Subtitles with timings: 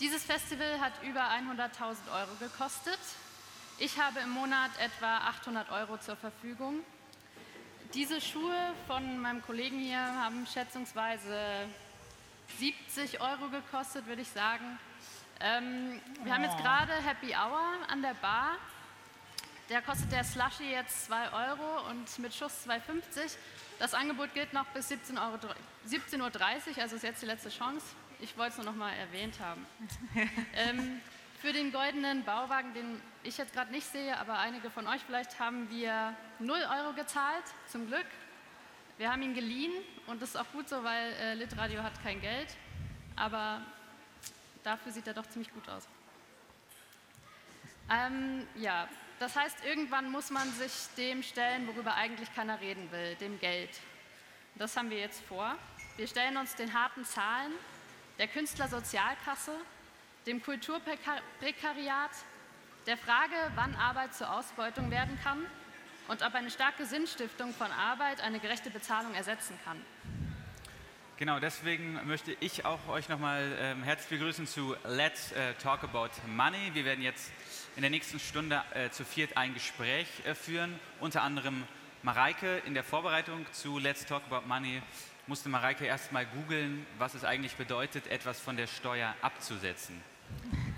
[0.00, 2.98] Dieses Festival hat über 100.000 Euro gekostet.
[3.78, 6.84] Ich habe im Monat etwa 800 Euro zur Verfügung.
[7.94, 11.68] Diese Schuhe von meinem Kollegen hier haben schätzungsweise
[12.58, 14.78] 70 Euro gekostet, würde ich sagen.
[15.40, 16.62] Ähm, wir haben jetzt Oh.
[16.62, 18.56] gerade Happy Hour an der Bar.
[19.68, 23.36] Der kostet der Slushy jetzt 2 Euro und mit Schuss 2,50.
[23.80, 25.38] Das Angebot gilt noch bis 17 Euro,
[25.88, 26.20] 17.30
[26.76, 27.84] Uhr, also ist jetzt die letzte Chance.
[28.20, 29.64] Ich wollte es nur noch mal erwähnt haben.
[30.56, 31.00] ähm,
[31.40, 35.38] für den goldenen Bauwagen, den ich jetzt gerade nicht sehe, aber einige von euch vielleicht,
[35.38, 38.06] haben wir 0 Euro gezahlt, zum Glück.
[38.96, 39.72] Wir haben ihn geliehen
[40.08, 42.48] und das ist auch gut so, weil äh, Litradio hat kein Geld.
[43.14, 43.62] Aber
[44.64, 45.86] dafür sieht er doch ziemlich gut aus.
[47.88, 48.88] Ähm, ja,
[49.20, 53.70] das heißt, irgendwann muss man sich dem stellen, worüber eigentlich keiner reden will, dem Geld.
[54.56, 55.56] Das haben wir jetzt vor.
[55.96, 57.52] Wir stellen uns den harten Zahlen,
[58.18, 59.52] der Künstlersozialkasse,
[60.26, 62.10] dem Kulturprekariat,
[62.86, 65.46] der Frage, wann Arbeit zur Ausbeutung werden kann
[66.08, 69.80] und ob eine starke Sinnstiftung von Arbeit eine gerechte Bezahlung ersetzen kann.
[71.18, 76.10] Genau, deswegen möchte ich auch euch nochmal ähm, herzlich begrüßen zu Let's äh, Talk About
[76.28, 76.70] Money.
[76.74, 77.32] Wir werden jetzt
[77.74, 80.78] in der nächsten Stunde äh, zu viert ein Gespräch äh, führen.
[81.00, 81.64] Unter anderem
[82.04, 84.80] Mareike in der Vorbereitung zu Let's Talk About Money
[85.28, 90.02] musste Mareike erstmal googeln, was es eigentlich bedeutet, etwas von der Steuer abzusetzen.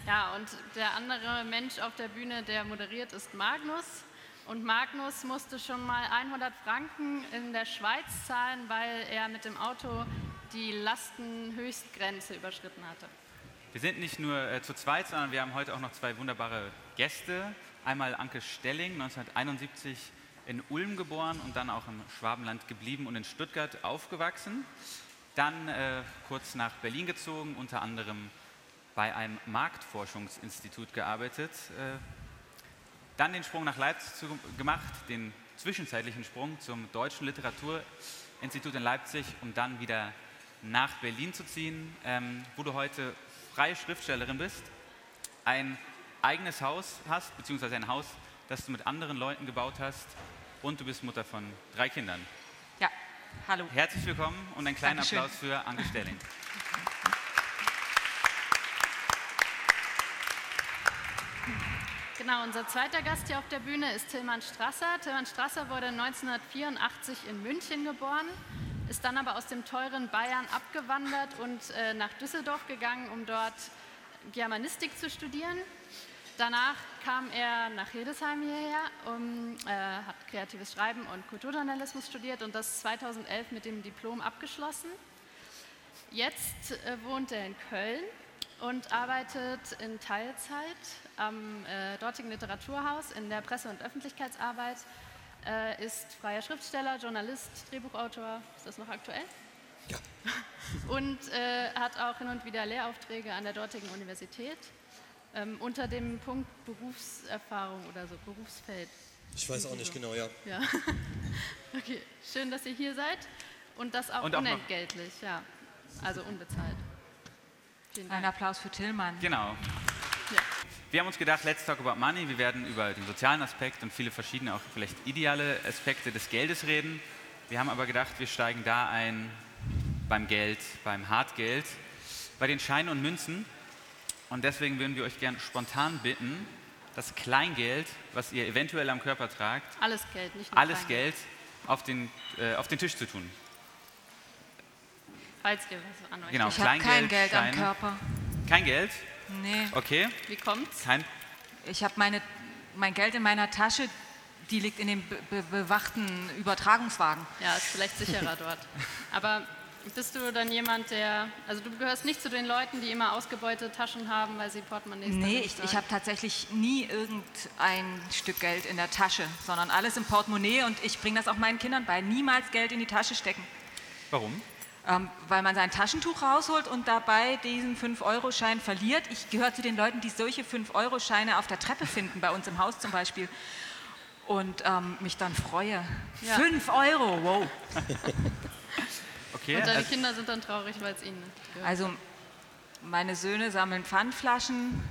[0.06, 4.04] Ja, und der andere Mensch auf der Bühne, der moderiert, ist Magnus.
[4.46, 9.56] Und Magnus musste schon mal 100 Franken in der Schweiz zahlen, weil er mit dem
[9.56, 10.04] Auto
[10.52, 13.06] die Lastenhöchstgrenze überschritten hatte.
[13.72, 16.72] Wir sind nicht nur äh, zu zweit, sondern wir haben heute auch noch zwei wunderbare
[16.96, 17.54] Gäste.
[17.84, 19.96] Einmal Anke Stelling, 1971
[20.50, 24.64] in Ulm geboren und dann auch im Schwabenland geblieben und in Stuttgart aufgewachsen.
[25.36, 28.30] Dann äh, kurz nach Berlin gezogen, unter anderem
[28.96, 31.52] bei einem Marktforschungsinstitut gearbeitet.
[31.78, 31.96] Äh,
[33.16, 39.54] dann den Sprung nach Leipzig gemacht, den zwischenzeitlichen Sprung zum Deutschen Literaturinstitut in Leipzig, um
[39.54, 40.12] dann wieder
[40.62, 43.14] nach Berlin zu ziehen, ähm, wo du heute
[43.54, 44.64] freie Schriftstellerin bist,
[45.44, 45.78] ein
[46.22, 48.06] eigenes Haus hast, beziehungsweise ein Haus,
[48.48, 50.08] das du mit anderen Leuten gebaut hast
[50.62, 51.44] und du bist Mutter von
[51.74, 52.24] drei Kindern.
[52.78, 52.88] Ja,
[53.48, 53.66] hallo.
[53.72, 55.18] Herzlich willkommen und einen kleinen Dankeschön.
[55.18, 56.16] Applaus für Anke Stelling.
[62.18, 65.00] Genau, unser zweiter Gast hier auf der Bühne ist Tilman Strasser.
[65.02, 68.26] Tilman Strasser wurde 1984 in München geboren,
[68.90, 73.54] ist dann aber aus dem teuren Bayern abgewandert und äh, nach Düsseldorf gegangen, um dort
[74.32, 75.56] Germanistik zu studieren.
[76.40, 82.54] Danach kam er nach Hildesheim hierher, um, äh, hat kreatives Schreiben und Kulturjournalismus studiert und
[82.54, 84.88] das 2011 mit dem Diplom abgeschlossen.
[86.10, 88.00] Jetzt äh, wohnt er in Köln
[88.62, 90.78] und arbeitet in Teilzeit
[91.18, 94.78] am äh, dortigen Literaturhaus in der Presse- und Öffentlichkeitsarbeit,
[95.46, 99.24] äh, ist freier Schriftsteller, Journalist, Drehbuchautor, ist das noch aktuell?
[99.88, 99.98] Ja.
[100.88, 104.58] Und äh, hat auch hin und wieder Lehraufträge an der dortigen Universität
[105.34, 108.88] ähm, unter dem Punkt Berufserfahrung oder so, Berufsfeld.
[109.36, 110.28] Ich weiß auch nicht genau, ja.
[110.44, 110.60] Ja.
[111.72, 113.18] Okay, schön, dass ihr hier seid
[113.76, 115.40] und das auch Und auch unentgeltlich, ja.
[116.02, 116.76] Also unbezahlt.
[117.94, 118.24] Vielen Ein.
[118.24, 119.16] Applaus für Tillmann.
[119.20, 119.56] Genau.
[120.34, 120.42] Ja.
[120.90, 122.28] Wir haben uns gedacht, let's talk about money.
[122.28, 126.66] Wir werden über den sozialen Aspekt und viele verschiedene, auch vielleicht ideale Aspekte des Geldes
[126.66, 127.00] reden.
[127.48, 129.30] Wir haben aber gedacht, wir steigen da ein
[130.08, 131.64] beim Geld, beim Hartgeld,
[132.40, 133.44] bei den Scheinen und Münzen.
[134.30, 136.46] Und deswegen würden wir euch gerne spontan bitten,
[136.94, 141.14] das Kleingeld, was ihr eventuell am Körper tragt, Alles Geld, nicht nur alles Kleingeld.
[141.14, 141.26] Geld
[141.66, 143.28] auf den, äh, auf den Tisch zu tun.
[145.42, 146.44] Falls ihr was an euch Genau.
[146.46, 146.54] habt.
[146.58, 147.56] Ich habe kein Kleingeld, Geld am Scheine.
[147.56, 147.96] Körper.
[148.48, 148.90] Kein Geld?
[149.42, 150.08] Nee, Okay.
[150.26, 150.82] Wie kommt's?
[150.84, 151.04] Kein,
[151.66, 152.20] ich habe meine,
[152.74, 153.88] mein Geld in meiner Tasche,
[154.50, 157.24] die liegt in dem be be bewachten Übertragungswagen.
[157.40, 158.58] Ja, ist vielleicht sicherer dort.
[159.12, 159.46] Aber
[159.94, 163.72] bist du dann jemand, der, also du gehörst nicht zu den Leuten, die immer ausgebeutete
[163.72, 168.66] Taschen haben, weil sie Portemonnaies Nee, darin ich, ich habe tatsächlich nie irgendein Stück Geld
[168.66, 172.00] in der Tasche, sondern alles im Portemonnaie und ich bringe das auch meinen Kindern bei.
[172.00, 173.42] Niemals Geld in die Tasche stecken.
[174.10, 174.40] warum?
[174.88, 179.04] Ähm, weil man sein Taschentuch rausholt und dabei diesen 5-Euro-Schein verliert.
[179.10, 182.56] Ich gehöre zu den Leuten, die solche 5-Euro-Scheine auf der Treppe finden, bei uns im
[182.58, 183.28] Haus zum Beispiel.
[184.26, 185.84] Und ähm, mich dann freue.
[186.22, 186.34] Ja.
[186.36, 187.46] 5 Euro, wow.
[189.34, 189.56] Okay.
[189.56, 191.68] Und deine also- Kinder sind dann traurig, weil es ihnen nicht gehört.
[191.68, 191.90] Also
[192.82, 194.82] meine Söhne sammeln Pfandflaschen,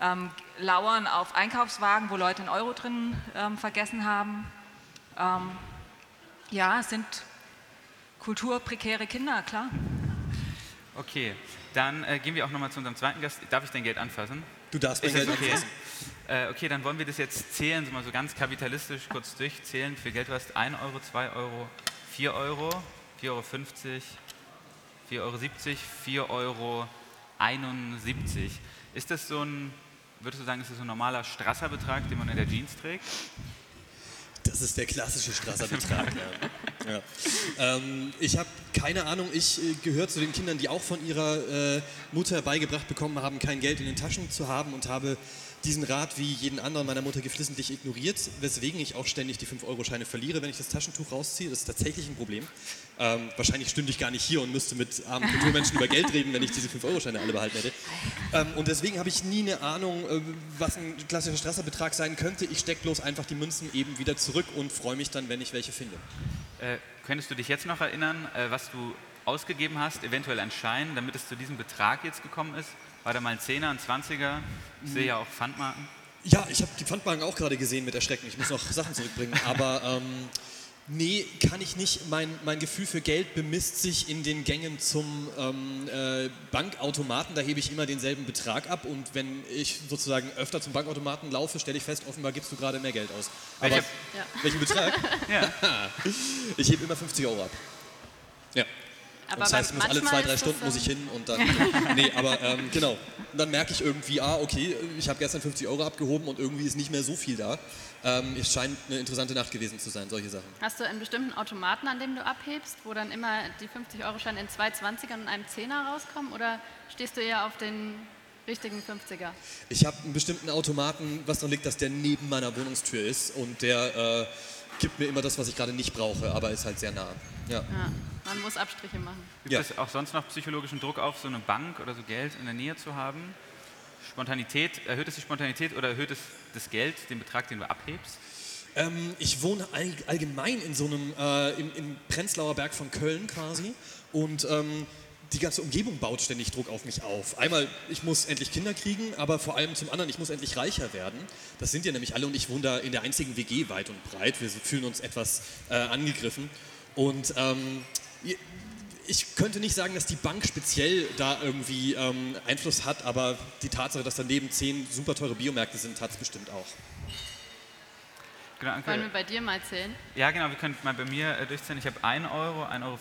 [0.00, 4.50] ähm, lauern auf Einkaufswagen, wo Leute einen Euro drin ähm, vergessen haben.
[5.18, 5.50] Ähm,
[6.50, 7.04] ja, es sind
[8.18, 9.68] kulturprekäre Kinder, klar.
[10.96, 11.34] Okay,
[11.74, 13.40] dann äh, gehen wir auch nochmal zu unserem zweiten Gast.
[13.50, 14.42] Darf ich dein Geld anfassen?
[14.70, 15.50] Du darfst mein Ist Geld okay?
[15.52, 15.68] anfassen.
[16.28, 19.96] Äh, okay, dann wollen wir das jetzt zählen, so mal so ganz kapitalistisch kurz durchzählen.
[19.96, 20.56] Wie viel Geld du hast?
[20.56, 21.68] 1 Euro, 2 Euro,
[22.12, 22.70] 4 Euro,
[23.22, 23.40] 4,50 Euro,
[25.10, 25.36] 4,70 Euro,
[26.04, 26.88] 4 Euro
[27.38, 28.52] 71.
[28.94, 29.72] Ist das so ein,
[30.20, 33.04] würdest du sagen, ist das so ein normaler Strasserbetrag, den man in der Jeans trägt?
[34.44, 36.12] Das ist der klassische Strasserbetrag.
[36.86, 36.92] ja.
[36.92, 37.02] Ja.
[37.58, 41.76] Ähm, ich habe keine Ahnung, ich äh, gehöre zu den Kindern, die auch von ihrer
[41.76, 41.82] äh,
[42.12, 45.18] Mutter beigebracht bekommen haben, kein Geld in den Taschen zu haben und habe
[45.64, 50.04] diesen Rat wie jeden anderen meiner Mutter geflissentlich ignoriert, weswegen ich auch ständig die 5-Euro-Scheine
[50.04, 51.50] verliere, wenn ich das Taschentuch rausziehe.
[51.50, 52.46] Das ist tatsächlich ein Problem.
[52.98, 56.32] Ähm, wahrscheinlich stünde ich gar nicht hier und müsste mit armen Kulturmenschen über Geld reden,
[56.32, 57.72] wenn ich diese 5-Euro-Scheine alle behalten hätte.
[58.32, 60.20] Ähm, und deswegen habe ich nie eine Ahnung, äh,
[60.58, 62.46] was ein klassischer Strasserbetrag sein könnte.
[62.46, 65.52] Ich stecke bloß einfach die Münzen eben wieder zurück und freue mich dann, wenn ich
[65.52, 65.96] welche finde.
[66.60, 66.76] Äh,
[67.06, 71.14] könntest du dich jetzt noch erinnern, äh, was du ausgegeben hast, eventuell ein Schein, damit
[71.14, 72.68] es zu diesem Betrag jetzt gekommen ist?
[73.04, 74.40] War da mal ein Zehner, ein Zwanziger?
[74.84, 75.88] Ich sehe ja auch Pfandmarken.
[76.24, 78.26] Ja, ich habe die Pfandbanken auch gerade gesehen mit Erschrecken.
[78.28, 79.32] Ich muss noch Sachen zurückbringen.
[79.46, 80.28] Aber ähm,
[80.86, 82.08] nee, kann ich nicht.
[82.10, 87.34] Mein, mein Gefühl für Geld bemisst sich in den Gängen zum ähm, äh, Bankautomaten.
[87.34, 88.84] Da hebe ich immer denselben Betrag ab.
[88.84, 92.78] Und wenn ich sozusagen öfter zum Bankautomaten laufe, stelle ich fest, offenbar gibst du gerade
[92.80, 93.30] mehr Geld aus.
[93.60, 94.26] Aber Welche- Ja.
[94.42, 94.92] welchen Betrag?
[95.30, 95.50] Ja.
[96.58, 97.50] Ich hebe immer 50 Euro ab.
[98.54, 98.64] Ja.
[99.30, 101.40] Aber das heißt, ich muss alle zwei, drei Stunden muss ich hin und dann.
[101.96, 102.92] nee, aber ähm, genau.
[103.32, 106.64] Und dann merke ich irgendwie, ah, okay, ich habe gestern 50 Euro abgehoben und irgendwie
[106.64, 107.58] ist nicht mehr so viel da.
[108.02, 110.48] Ähm, es scheint eine interessante Nacht gewesen zu sein, solche Sachen.
[110.60, 114.48] Hast du einen bestimmten Automaten, an dem du abhebst, wo dann immer die 50-Euro-Scheine in
[114.48, 116.32] zwei 20ern und einem 10er rauskommen?
[116.32, 116.60] Oder
[116.92, 117.94] stehst du eher auf den
[118.48, 119.30] richtigen 50er?
[119.68, 123.62] Ich habe einen bestimmten Automaten, was daran liegt, dass der neben meiner Wohnungstür ist und
[123.62, 124.26] der äh,
[124.80, 127.08] gibt mir immer das, was ich gerade nicht brauche, aber ist halt sehr nah.
[127.48, 127.58] Ja.
[127.58, 127.92] Ja,
[128.24, 129.22] man muss Abstriche machen.
[129.44, 129.60] Gibt Ja.
[129.60, 132.54] es auch sonst noch psychologischen Druck auf, so eine Bank oder so Geld in der
[132.54, 133.34] Nähe zu haben?
[134.08, 136.18] Spontanität, erhöht es die Spontanität oder erhöht es
[136.54, 138.18] das Geld, den Betrag, den du abhebst?
[138.76, 143.26] Ähm, ich wohne all, allgemein in so einem, äh, im, im Prenzlauer Berg von Köln
[143.26, 143.74] quasi
[144.12, 144.86] und ähm,
[145.32, 147.38] die ganze Umgebung baut ständig Druck auf mich auf.
[147.38, 150.92] Einmal, ich muss endlich Kinder kriegen, aber vor allem zum anderen, ich muss endlich reicher
[150.92, 151.18] werden.
[151.60, 154.02] Das sind ja nämlich alle und ich wohne da in der einzigen WG weit und
[154.10, 154.40] breit.
[154.40, 156.50] Wir fühlen uns etwas äh, angegriffen
[156.96, 157.84] und ähm,
[159.10, 163.68] ich könnte nicht sagen, dass die Bank speziell da irgendwie ähm, Einfluss hat, aber die
[163.68, 166.66] Tatsache, dass daneben zehn super teure Biomärkte sind, hat es bestimmt auch.
[168.60, 168.90] Genau, Anke.
[168.90, 169.96] Wollen wir bei dir mal zählen?
[170.14, 171.78] Ja, genau, wir können mal bei mir äh, durchzählen.
[171.78, 172.98] Ich habe 1 Euro, 1,50 Euro,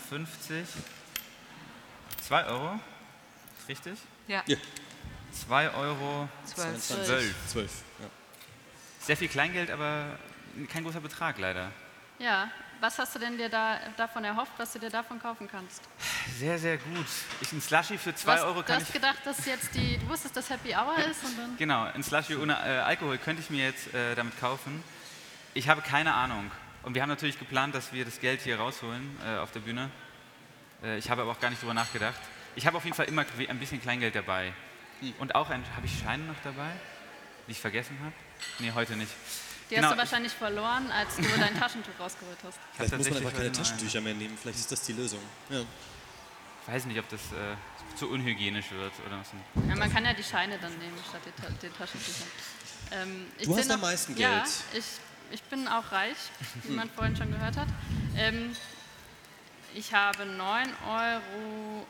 [2.27, 2.79] 2 Euro,
[3.59, 3.93] ist richtig?
[4.27, 4.41] Ja.
[4.47, 4.57] Ja.
[5.47, 6.87] 2 Euro, Zwölf.
[6.87, 7.35] 12.
[7.47, 7.71] Zwölf.
[7.99, 8.09] Ja.
[9.01, 10.17] Sehr viel Kleingeld, aber
[10.71, 11.71] kein großer Betrag leider.
[12.17, 12.49] Ja.
[12.81, 15.81] Was hast du denn dir da, davon erhofft, was du dir davon kaufen kannst?
[16.37, 17.05] Sehr, sehr gut.
[17.41, 18.93] Ich ein Slushy für Du 2 hast, Euro du kann hast ich...
[18.93, 21.57] gedacht, dass jetzt die, du wusstest, dass Happy Hour ist und dann...
[21.57, 24.81] Genau, ein Slushy ohne äh, Alkohol könnte ich mir jetzt äh, damit kaufen.
[25.53, 26.49] Ich habe keine Ahnung.
[26.83, 29.89] Und wir haben natürlich geplant, dass wir das Geld hier rausholen äh, auf der Bühne.
[30.81, 32.19] Äh, ich habe aber auch gar nicht drüber nachgedacht.
[32.55, 34.53] Ich habe auf jeden Fall immer ein bisschen Kleingeld dabei.
[35.19, 36.71] Und auch ein, habe ich Scheine noch dabei,
[37.47, 38.13] die ich vergessen habe?
[38.59, 39.11] Nee, heute nicht.
[39.69, 42.57] Die Genau, hast du wahrscheinlich verloren, als du dein Taschentuch rausgeholt hast.
[42.57, 43.51] Ich Vielleicht muss man einfach keine.
[43.51, 44.37] Taschentücher mehr nehmen.
[44.41, 45.19] Vielleicht ist das die Lösung.
[45.49, 45.59] Ja.
[45.61, 47.55] Ich weiß nicht, ob das äh,
[47.95, 49.27] zu unhygienisch wird oder was.
[49.67, 52.27] Ja, man kann ja die Scheine dann nehmen statt die Ta- den Taschentüchern.
[52.91, 54.49] Ähm, ich Du hast am meisten Ja, Geld.
[54.73, 54.85] ich,
[55.31, 56.17] ich bin auch reich,
[56.63, 57.67] wie man vorhin schon gehört hat.
[58.17, 58.55] Ähm,
[59.75, 60.35] ich habe 9,80
[60.87, 61.85] Euro,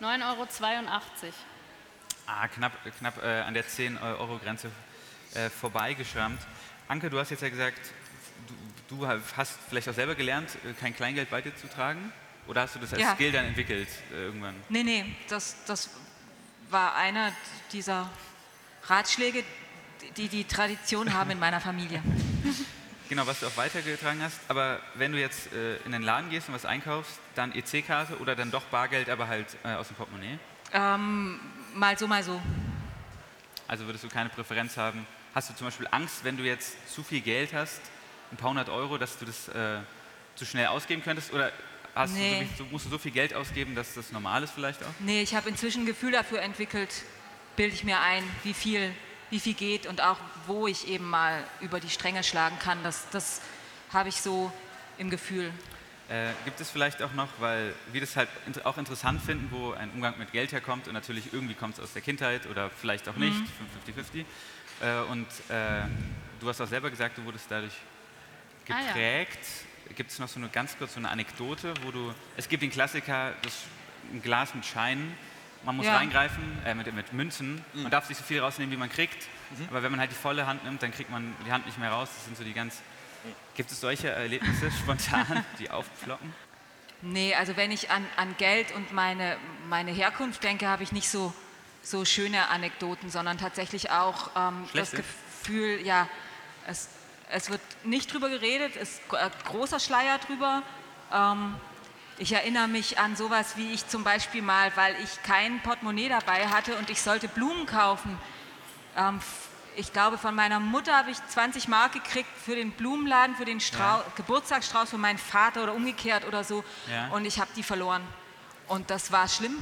[0.00, 0.46] 9,82 Euro.
[2.26, 4.70] Ah, knapp, knapp äh, an der 10-Euro-Grenze
[5.34, 6.40] äh, vorbeigeschrammt.
[6.88, 7.80] Anke, du hast jetzt ja gesagt,
[8.88, 12.12] du, du hast vielleicht auch selber gelernt, äh, kein Kleingeld bei dir zu tragen?
[12.46, 13.14] Oder hast du das als Ja.
[13.14, 14.54] Skill dann entwickelt äh, irgendwann?
[14.68, 15.88] Nee, nee, das, das
[16.70, 17.32] war einer
[17.72, 18.10] dieser
[18.84, 19.42] Ratschläge,
[20.16, 22.02] die die Tradition haben in meiner Familie.
[23.10, 24.40] Genau, was du auch weitergetragen hast.
[24.48, 28.34] Aber wenn du jetzt äh, in den Laden gehst und was einkaufst, dann EC-Karte oder
[28.34, 30.38] dann doch Bargeld, aber halt äh, aus dem Portemonnaie?
[30.72, 31.38] Ähm,
[31.74, 32.40] mal so, mal so.
[33.68, 35.06] Also würdest du keine Präferenz haben?
[35.34, 37.80] Hast du zum Beispiel Angst, wenn du jetzt zu viel Geld hast,
[38.30, 39.78] ein paar hundert Euro, dass du das äh,
[40.36, 41.32] zu schnell ausgeben könntest?
[41.32, 41.50] Oder
[42.06, 42.48] Nee.
[42.58, 44.88] du musst du so viel Geld ausgeben, dass das normal ist vielleicht auch?
[45.00, 46.90] Nee, ich habe inzwischen ein Gefühl dafür entwickelt,
[47.56, 48.92] bilde ich mir ein, wie viel,
[49.30, 52.82] wie viel geht und auch wo ich eben mal über die Stränge schlagen kann.
[52.82, 53.40] Das, das
[53.92, 54.52] habe ich so
[54.98, 55.52] im Gefühl.
[56.08, 58.28] Äh, gibt es vielleicht auch noch, weil wir das halt
[58.64, 61.92] auch interessant finden, wo ein Umgang mit Geld herkommt und natürlich irgendwie kommt es aus
[61.92, 63.36] der Kindheit oder vielleicht auch nicht,
[63.86, 64.24] 50-50.
[64.80, 65.82] Äh, und äh,
[66.40, 67.74] du hast auch selber gesagt, du wurdest dadurch
[68.68, 68.86] Ah, ja.
[68.86, 69.38] geprägt.
[69.94, 72.70] gibt es noch so eine ganz kurz so eine Anekdote, wo du, es gibt den
[72.70, 73.64] Klassiker, das,
[74.12, 75.14] ein Glas mit Scheinen,
[75.64, 75.96] man muss Ja.
[75.96, 79.28] reingreifen, äh, mit, mit Münzen, man darf sich so viel rausnehmen, wie man kriegt,
[79.68, 81.90] aber wenn man halt die volle Hand nimmt, dann kriegt man die Hand nicht mehr
[81.90, 82.80] raus, das sind so die ganz,
[83.54, 86.32] gibt es solche Erlebnisse spontan, die aufploppen?
[87.02, 89.36] Nee, also wenn ich an, an Geld und meine,
[89.68, 91.34] meine Herkunft denke, habe ich nicht so,
[91.84, 94.92] so schöne Anekdoten, sondern tatsächlich auch ähm, das?
[94.92, 96.08] Gefühl, ja,
[96.66, 96.88] es,
[97.30, 100.62] es wird nicht drüber geredet, es ist äh, großer Schleier drüber.
[101.12, 101.54] Ähm,
[102.16, 106.48] ich erinnere mich an sowas wie ich zum Beispiel mal, weil ich kein Portemonnaie dabei
[106.48, 108.18] hatte und ich sollte Blumen kaufen.
[108.96, 109.20] Ähm,
[109.76, 113.60] ich glaube, von meiner Mutter habe ich 20 Mark gekriegt für den Blumenladen, für den
[113.60, 116.64] Strau Geburtstagsstrauß von meinem Vater oder umgekehrt oder so.
[116.90, 117.08] Ja.
[117.08, 118.02] Und ich habe die verloren.
[118.68, 119.58] Und das war schlimm.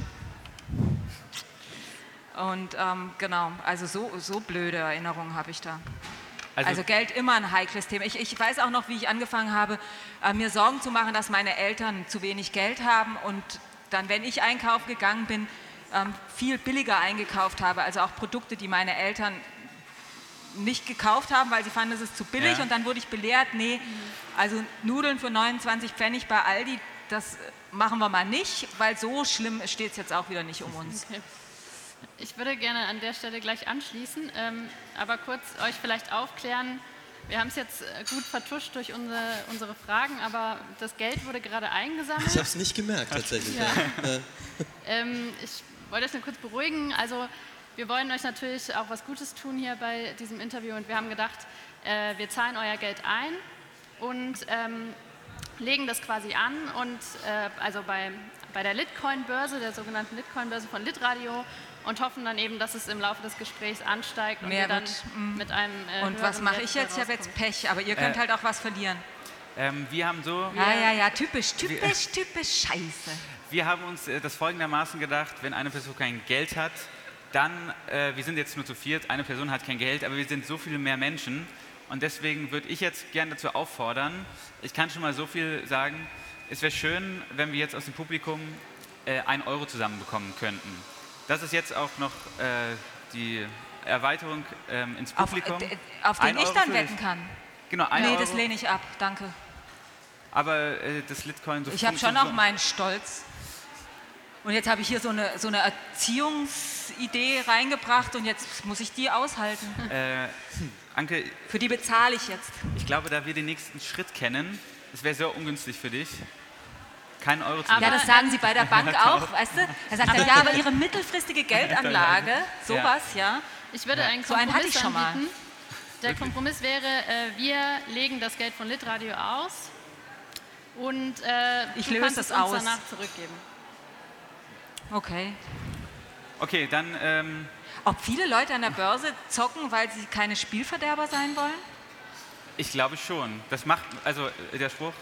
[2.35, 5.79] Und ähm, genau, also so, so blöde Erinnerungen habe ich da.
[6.55, 8.05] Also, Geld immer ein heikles Thema.
[8.05, 9.79] Ich, ich weiß auch noch, wie ich angefangen habe,
[10.23, 13.43] äh, mir Sorgen zu machen, dass meine Eltern zu wenig Geld haben und
[13.89, 15.47] dann, wenn ich einkaufen gegangen bin,
[15.93, 17.83] ähm, viel billiger eingekauft habe.
[17.83, 19.33] Also auch Produkte, die meine Eltern
[20.55, 22.57] nicht gekauft haben, weil sie fanden, es ist zu billig.
[22.57, 22.63] Ja.
[22.63, 23.79] Und dann wurde ich belehrt, nee,
[24.37, 27.37] also Nudeln für 29 Pfennig bei Aldi, das äh,
[27.71, 31.05] machen wir mal nicht, weil so schlimm steht es jetzt auch wieder nicht um uns.
[31.09, 31.21] Okay.
[32.17, 36.79] Ich würde gerne an der Stelle gleich anschließen, ähm, aber kurz euch vielleicht aufklären.
[37.29, 41.39] Wir haben es jetzt äh, gut vertuscht durch unsere, unsere Fragen, aber das Geld wurde
[41.41, 42.29] gerade Ich eingesammelt.
[42.29, 43.55] habe es nicht gemerkt tatsächlich.
[43.57, 43.65] Ja.
[44.09, 44.19] Ja.
[44.85, 46.93] Ähm, ich wollte euch nur kurz beruhigen.
[46.93, 47.27] Also
[47.77, 51.09] wir wollen euch natürlich auch was Gutes tun hier bei diesem Interview und wir haben
[51.09, 51.39] gedacht,
[51.85, 53.33] äh, wir zahlen euer Geld ein
[53.99, 54.93] und ähm,
[55.59, 58.11] legen das quasi an und äh, also bei,
[58.53, 61.45] bei der Litcoin-Börse, der sogenannten Litcoin-Börse von Litradio
[61.85, 64.83] und hoffen dann eben, dass es im Laufe des Gesprächs ansteigt und Mehr wir dann
[64.83, 65.37] wird, mm.
[65.37, 66.95] mit einem äh, Und was mache ich jetzt?
[66.97, 67.33] Ich habe jetzt.
[67.35, 68.97] Pech, aber ihr könnt Äh, halt auch was verlieren.
[69.55, 73.11] Ähm, wir haben so, Ja, ja, ja, typisch, typisch, typisch scheiße.
[73.51, 76.71] Wir haben uns äh, das folgendermaßen gedacht, wenn eine Person kein Geld hat,
[77.31, 77.51] dann,
[77.87, 80.45] äh, wir sind jetzt nur zu viert, eine Person hat kein Geld, aber wir sind
[80.45, 81.47] so viele mehr Menschen
[81.89, 84.25] und deswegen würde ich jetzt gerne dazu auffordern,
[84.61, 86.07] ich kann schon mal so viel sagen,
[86.49, 88.39] es wäre schön, wenn wir jetzt aus dem Publikum
[89.05, 90.69] äh, einen Euro zusammenbekommen könnten.
[91.27, 92.75] Das ist jetzt auch noch äh,
[93.13, 93.45] die
[93.85, 95.59] Erweiterung ähm, ins Auf, Publikum.
[95.61, 97.29] äh, auf Ein den ich Euro dann wetten kann.
[97.69, 99.25] Genau, ein Nee, Euro, das lehne ich ab, danke.
[100.31, 103.23] aber äh, das Litcoin so Ich habe schon auch so- meinen Stolz.
[104.43, 108.91] Und jetzt habe ich hier so eine, so eine Erziehungsidee reingebracht und jetzt muss ich
[108.91, 109.65] die aushalten.
[109.89, 110.27] Äh,
[110.95, 112.51] Anke, Für die bezahle ich jetzt.
[112.77, 114.59] Ich glaube, da wir den nächsten Schritt kennen,
[114.93, 116.07] es wäre sehr ungünstig für dich,
[117.23, 119.67] keinen Euro zu Aber- Ja, das sagen sie bei der Bank auch, weißt du?
[119.89, 122.33] Er sagt dann, ja, aber ihre mittelfristige Geldanlage,
[122.67, 123.39] sowas, ja.
[123.71, 125.13] Ich würde einen So einen hatte Kompromiss ich schon mal.
[126.03, 127.57] Der Kompromiss wäre, äh, wir
[127.93, 129.69] legen das Geld von Litradio aus
[130.75, 132.51] und äh, Ich du löse kannst das es uns aus.
[132.63, 133.33] danach zurückgeben.
[134.91, 135.33] Okay.
[136.39, 137.47] Okay, dann ähm,
[137.85, 141.53] Ob viele Leute an der Börse zocken, weil sie keine Spielverderber sein wollen?
[142.55, 143.41] ich glaube schon.
[143.49, 144.93] Das macht, also äh, der Spruch,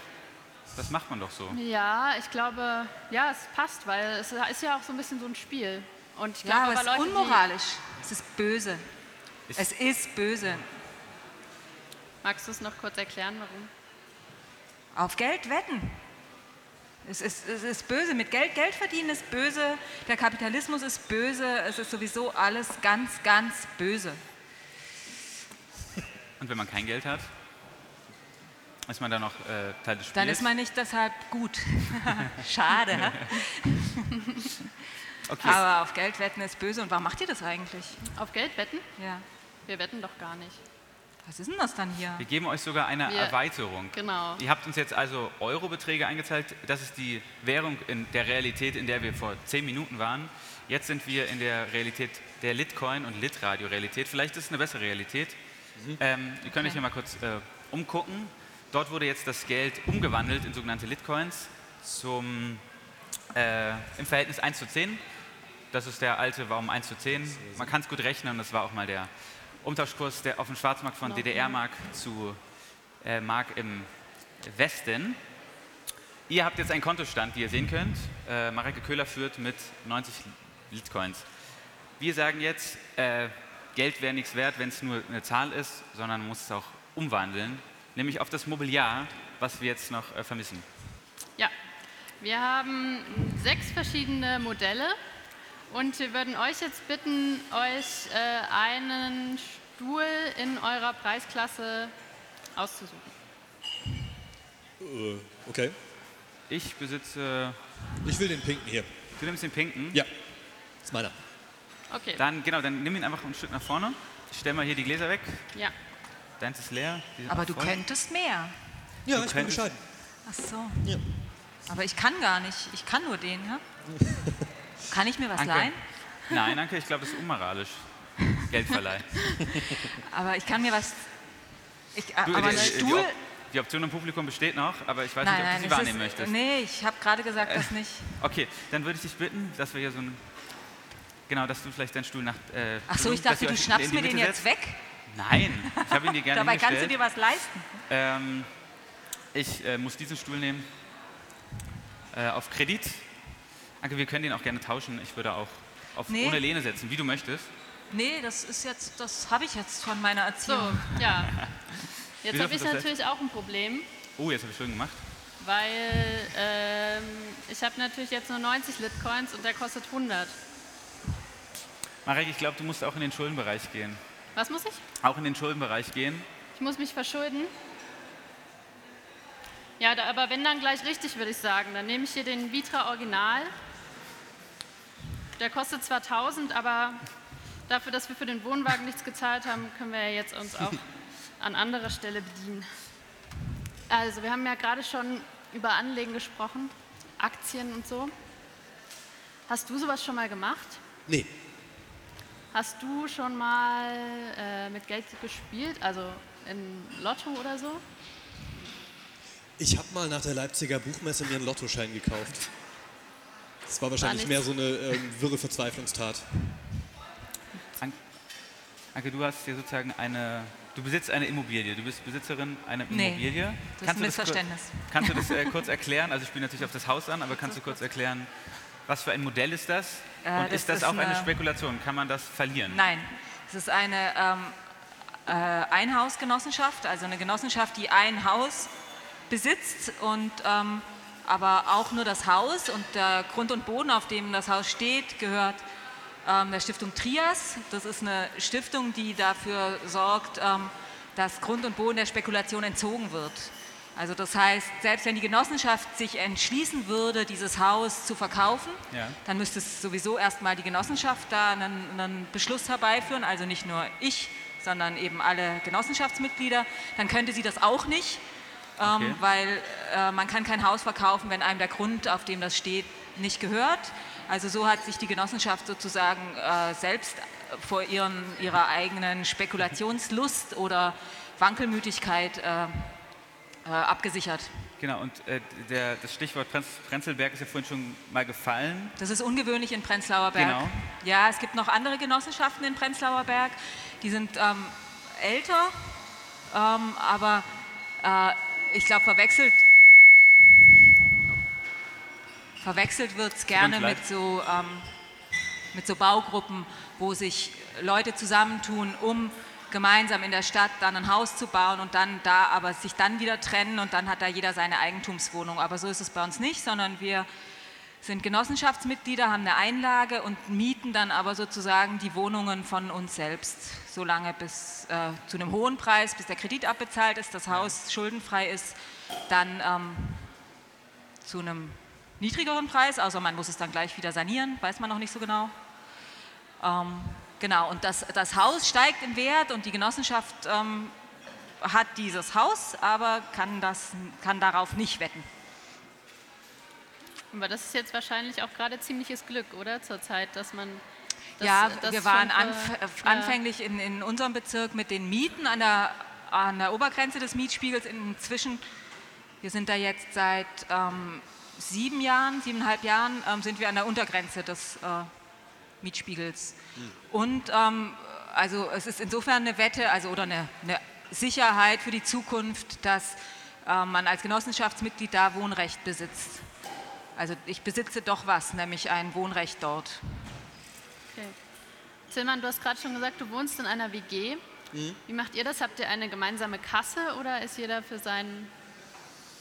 [0.76, 1.48] das macht man doch so.
[1.56, 5.26] Ja, ich glaube, ja, es passt, weil es ist ja auch so ein bisschen so
[5.26, 5.82] ein Spiel.
[6.18, 7.62] Und ich Ja, glaube, aber es ist Leute, unmoralisch.
[8.02, 8.78] Es ist böse.
[9.48, 10.54] Ist- Es ist böse.
[12.22, 13.68] magst du es noch kurz erklären, warum?
[15.04, 15.90] Auf Geld wetten.
[17.08, 18.14] Es ist, es ist böse.
[18.14, 19.76] Mit Geld Geld verdienen ist böse.
[20.06, 21.58] Der Kapitalismus ist böse.
[21.62, 24.12] Es ist sowieso alles ganz, ganz böse.
[26.40, 27.20] Und wenn man kein Geld hat,
[28.88, 30.12] ist man dann noch äh, Teil des Spiels.
[30.14, 31.58] Dann ist man nicht deshalb gut.
[32.48, 33.12] Schade.
[35.28, 35.48] okay.
[35.48, 36.82] Aber auf Geld wetten ist böse.
[36.82, 37.84] Und warum macht ihr das eigentlich?
[38.16, 38.78] Auf Geld wetten?
[39.02, 39.18] Ja.
[39.66, 40.56] Wir wetten doch gar nicht.
[41.26, 42.12] Was ist denn das dann hier?
[42.18, 43.88] Wir geben euch sogar eine Wir- Erweiterung.
[43.94, 44.36] Genau.
[44.40, 46.56] Ihr habt uns jetzt also Eurobeträge eingezahlt.
[46.66, 50.28] Das ist die Währung in der Realität, in der wir vor zehn Minuten waren.
[50.66, 52.10] Jetzt sind wir in der Realität
[52.42, 54.08] der Litcoin- und Litradio-Realität.
[54.08, 55.28] Vielleicht ist es eine bessere Realität.
[56.00, 57.38] Ähm, ihr könnt euch hier mal kurz äh,
[57.70, 58.28] umgucken.
[58.72, 61.46] Dort wurde jetzt das Geld umgewandelt in sogenannte Litcoins
[61.84, 62.58] zum,
[63.34, 64.98] äh, im Verhältnis 1 zu 10.
[65.72, 67.30] Das ist der alte Warum 1 zu 10.
[67.58, 68.38] Man kann es gut rechnen.
[68.38, 69.10] Das war auch mal der
[69.64, 71.14] Umtauschkurs der auf dem Schwarzmarkt von.
[71.14, 72.34] DDR-Mark zu
[73.04, 73.82] äh, Mark im
[74.56, 75.16] Westen.
[76.30, 77.98] Ihr habt jetzt einen Kontostand, wie ihr sehen könnt.
[78.26, 80.14] Äh, Mareike Köhler führt mit 90
[80.70, 81.26] Litcoins.
[82.00, 83.28] Wir sagen jetzt, äh,
[83.74, 86.64] Geld wäre nichts wert, wenn es nur eine Zahl ist, sondern man muss es auch
[86.94, 87.58] umwandeln,
[87.94, 89.06] nämlich auf das Mobiliar,
[89.40, 90.62] was wir jetzt noch äh, vermissen.
[91.36, 91.50] Ja,
[92.20, 92.98] wir haben
[93.42, 94.86] sechs verschiedene Modelle
[95.72, 100.04] und wir würden euch jetzt bitten, euch äh, einen Stuhl
[100.40, 101.88] in eurer Preisklasse
[102.56, 102.98] auszusuchen.
[104.80, 105.16] Äh,
[105.48, 105.70] okay.
[106.50, 107.54] Ich besitze.
[108.06, 108.84] Ich will den pinken hier.
[109.18, 109.90] Du nimmst den pinken?
[109.94, 110.04] Ja,
[110.82, 111.10] ist meiner.
[111.92, 112.14] Okay.
[112.18, 113.92] Dann, genau, dann nimm ihn einfach ein Stück nach vorne.
[114.30, 115.20] Ich stell mal hier die Gläser weg.
[115.54, 115.70] Ja.
[116.42, 117.00] Deins ist leer.
[117.18, 117.64] die Aber du voll.
[117.64, 118.48] könntest mehr.
[119.06, 119.78] Ja, Du ich bin könntest- bescheiden.
[120.28, 120.56] Ach so.
[120.90, 120.96] Ja.
[121.68, 122.68] Aber ich kann gar nicht.
[122.72, 123.60] Ich kann nur den, ja?
[124.90, 125.54] Kann ich mir was Danke.
[125.54, 125.72] leihen?
[126.30, 127.68] Nein, danke, ich glaube, das ist unmoralisch.
[128.50, 128.98] Geldverleih.
[130.12, 130.92] Aber ich kann mir was.
[131.94, 132.98] Ich, äh, Du, aber die, die, Stuhl.
[132.98, 133.06] Op-
[133.52, 135.70] die Option im Publikum besteht noch, aber ich weiß Nein, nicht, ob nein, du sie
[135.70, 136.32] wahrnehmen ist, möchtest.
[136.32, 137.90] Nee, ich habe gerade gesagt, das nicht.
[138.22, 140.16] Okay, dann würde ich dich bitten, dass wir hier so ein.
[141.28, 142.34] Genau, dass du vielleicht deinen Stuhl nach.
[142.54, 144.58] Äh, Ach so, ich dachte, du schnappst die mir den jetzt weg.
[145.16, 147.60] Nein, ich habe ihn dir gerne Dabei kannst du dir was leisten.
[147.90, 148.44] Ähm,
[149.34, 150.64] ich äh, muss diesen Stuhl nehmen.
[152.16, 152.82] Äh, auf Kredit.
[153.82, 155.00] Anke, wir können den auch gerne tauschen.
[155.02, 155.48] Ich würde auch
[155.96, 156.26] auf Nee.
[156.26, 157.44] ohne Lehne setzen, wie du möchtest.
[157.92, 160.78] Nee, das ist jetzt, das habe ich jetzt von meiner So, Erziehung.
[161.00, 161.28] ja.
[162.22, 163.80] Jetzt habe ich natürlich auch ein Problem,
[164.16, 164.92] Oh, jetzt habe ich schön gemacht.
[165.44, 165.68] weil
[166.38, 167.02] ähm,
[167.50, 170.28] ich habe natürlich jetzt nur 90 Litcoins und der kostet 100.
[172.06, 173.96] Marek, ich glaube, du musst auch in den Schuldenbereich gehen.
[174.34, 174.72] Was muss ich?
[175.02, 176.22] Auch in den Schuldenbereich gehen.
[176.54, 177.42] Ich muss mich verschulden.
[179.78, 181.74] Ja, da, aber wenn dann gleich richtig, würde ich sagen.
[181.74, 183.42] Dann nehme ich hier den Vitra Original.
[185.40, 186.94] Der kostet zwar 1000, aber
[187.68, 190.72] dafür, dass wir für den Wohnwagen nichts gezahlt haben, können wir ja jetzt uns auch
[191.40, 192.64] an anderer Stelle bedienen.
[193.88, 195.20] Also, wir haben ja gerade schon
[195.52, 196.70] über Anlegen gesprochen,
[197.18, 198.08] Aktien und so.
[199.48, 200.66] Hast du sowas schon mal gemacht?
[201.08, 201.26] Nee,
[202.54, 203.94] Hast du schon mal
[204.36, 206.02] äh, mit Geld gespielt, also
[206.48, 207.70] in Lotto oder so?
[209.58, 212.48] ich habe mal nach der Leipziger Buchmesse mir einen Lottoschein gekauft.
[213.64, 214.28] Das war wahrscheinlich nichts.
[214.28, 214.62] mehr so eine
[214.94, 216.20] ähm, wirre Verzweiflungstat.
[217.80, 217.92] An-
[218.94, 220.42] Anke, du hast hier sozusagen eine.
[220.74, 221.76] Du besitzt eine Immobilie.
[221.76, 223.44] Du bist Besitzerin einer Nee, Immobilie.
[223.44, 224.60] Das ist ein du das, Missverständnis.
[224.90, 226.10] kannst du das äh, kurz erklären?
[226.10, 228.26] Also ich spiele natürlich auf das Haus an, aber kannst du kurz erklären,
[228.86, 229.98] was für ein Modell ist das?
[230.24, 231.78] Äh, Und das ist das ist auch eine eine- Spekulation?
[231.84, 232.72] Kann man das verlieren?
[232.76, 232.98] Nein,
[233.48, 234.44] es ist eine ähm,
[235.26, 238.68] äh, Einhausgenossenschaft, also eine Genossenschaft, die ein Haus
[239.30, 240.82] besitzt und ähm,
[241.26, 245.18] aber auch nur das Haus und der Grund und Boden, auf dem das Haus steht,
[245.20, 245.54] gehört
[246.28, 247.56] ähm, der Stiftung Trias.
[247.70, 250.68] Das ist eine Stiftung, die dafür sorgt, ähm,
[251.14, 253.32] dass Grund und Boden der Spekulation entzogen wird.
[253.96, 259.06] Also das heißt, selbst wenn die Genossenschaft sich entschließen würde, dieses Haus zu verkaufen, Ja.
[259.26, 263.84] dann müsste es sowieso erstmal die Genossenschaft da einen, einen Beschluss herbeiführen, also nicht nur
[264.00, 264.28] ich,
[264.64, 266.64] sondern eben alle Genossenschaftsmitglieder.
[266.96, 268.18] Dann könnte sie das auch nicht,
[268.80, 269.14] ähm, Okay.
[269.20, 269.62] weil
[269.94, 273.40] äh, man kann kein Haus verkaufen, wenn einem der Grund, auf dem das steht, nicht
[273.40, 273.80] gehört.
[274.28, 277.14] Also so hat sich die Genossenschaft sozusagen äh, selbst
[277.68, 280.94] vor ihren, ihrer eigenen Spekulationslust oder
[281.38, 282.66] Wankelmütigkeit äh,
[283.66, 284.40] äh, abgesichert.
[284.80, 288.90] Genau, und äh, der, das Stichwort Prenz, Prenzlberg ist ja vorhin schon mal gefallen.
[288.98, 290.48] Das ist ungewöhnlich in Prenzlauer Berg.
[290.48, 290.68] Genau.
[291.04, 293.52] Ja, es gibt noch andere Genossenschaften in Prenzlauer Berg,
[294.02, 294.66] die sind ähm,
[295.22, 295.68] älter,
[296.54, 297.44] ähm, aber
[298.02, 298.32] äh,
[298.76, 299.52] ich glaube, verwechselt,
[302.64, 304.66] verwechselt wird es gerne mit so, ähm,
[305.74, 306.66] mit so Baugruppen,
[306.98, 309.30] wo sich Leute zusammentun, um
[309.72, 313.18] gemeinsam in der Stadt dann ein Haus zu bauen und dann da aber sich dann
[313.18, 315.58] wieder trennen und dann hat da jeder seine Eigentumswohnung.
[315.58, 317.26] Aber so ist es bei uns nicht, sondern wir
[318.02, 323.56] sind Genossenschaftsmitglieder, haben eine Einlage und mieten dann aber sozusagen die Wohnungen von uns selbst,
[323.94, 328.48] solange bis äh, zu einem hohen Preis, bis der Kredit abbezahlt ist, das Haus schuldenfrei
[328.48, 328.76] ist,
[329.28, 329.96] dann ähm,
[331.24, 331.70] zu einem
[332.18, 335.20] niedrigeren Preis, außer man muss es dann gleich wieder sanieren, weiß man noch nicht so
[335.20, 335.48] genau.
[336.62, 337.00] Ähm,
[337.42, 340.90] genau, und das, das Haus steigt im Wert und die Genossenschaft ähm,
[341.60, 343.90] hat dieses Haus, aber kann, das,
[344.22, 345.22] kann darauf nicht wetten.
[347.34, 349.82] Aber das ist jetzt wahrscheinlich auch gerade ziemliches Glück, oder?
[349.82, 350.68] Zurzeit, dass man.
[351.38, 353.10] Das, ja, das wir waren anf ja.
[353.10, 355.94] anfänglich in, in unserem Bezirk mit den Mieten an der,
[356.30, 357.86] an der Obergrenze des Mietspiegels.
[357.86, 358.58] Inzwischen,
[359.40, 361.22] wir sind da jetzt seit ähm,
[361.58, 365.04] sieben Jahren, siebeneinhalb Jahren, ähm, sind wir an der Untergrenze des äh,
[365.82, 366.54] Mietspiegels.
[367.10, 367.94] Und ähm,
[368.34, 373.14] also es ist insofern eine Wette, also oder eine, eine Sicherheit für die Zukunft, dass
[373.66, 376.40] äh, man als Genossenschaftsmitglied da Wohnrecht besitzt.
[377.16, 379.90] Also ich besitze doch was, nämlich ein Wohnrecht dort.
[381.12, 381.26] Okay.
[382.12, 384.36] Tillmann, du hast gerade schon gesagt, du wohnst in einer WG.
[384.72, 384.96] Mhm.
[385.06, 385.60] Wie macht ihr das?
[385.60, 388.48] Habt ihr eine gemeinsame Kasse oder ist jeder für sein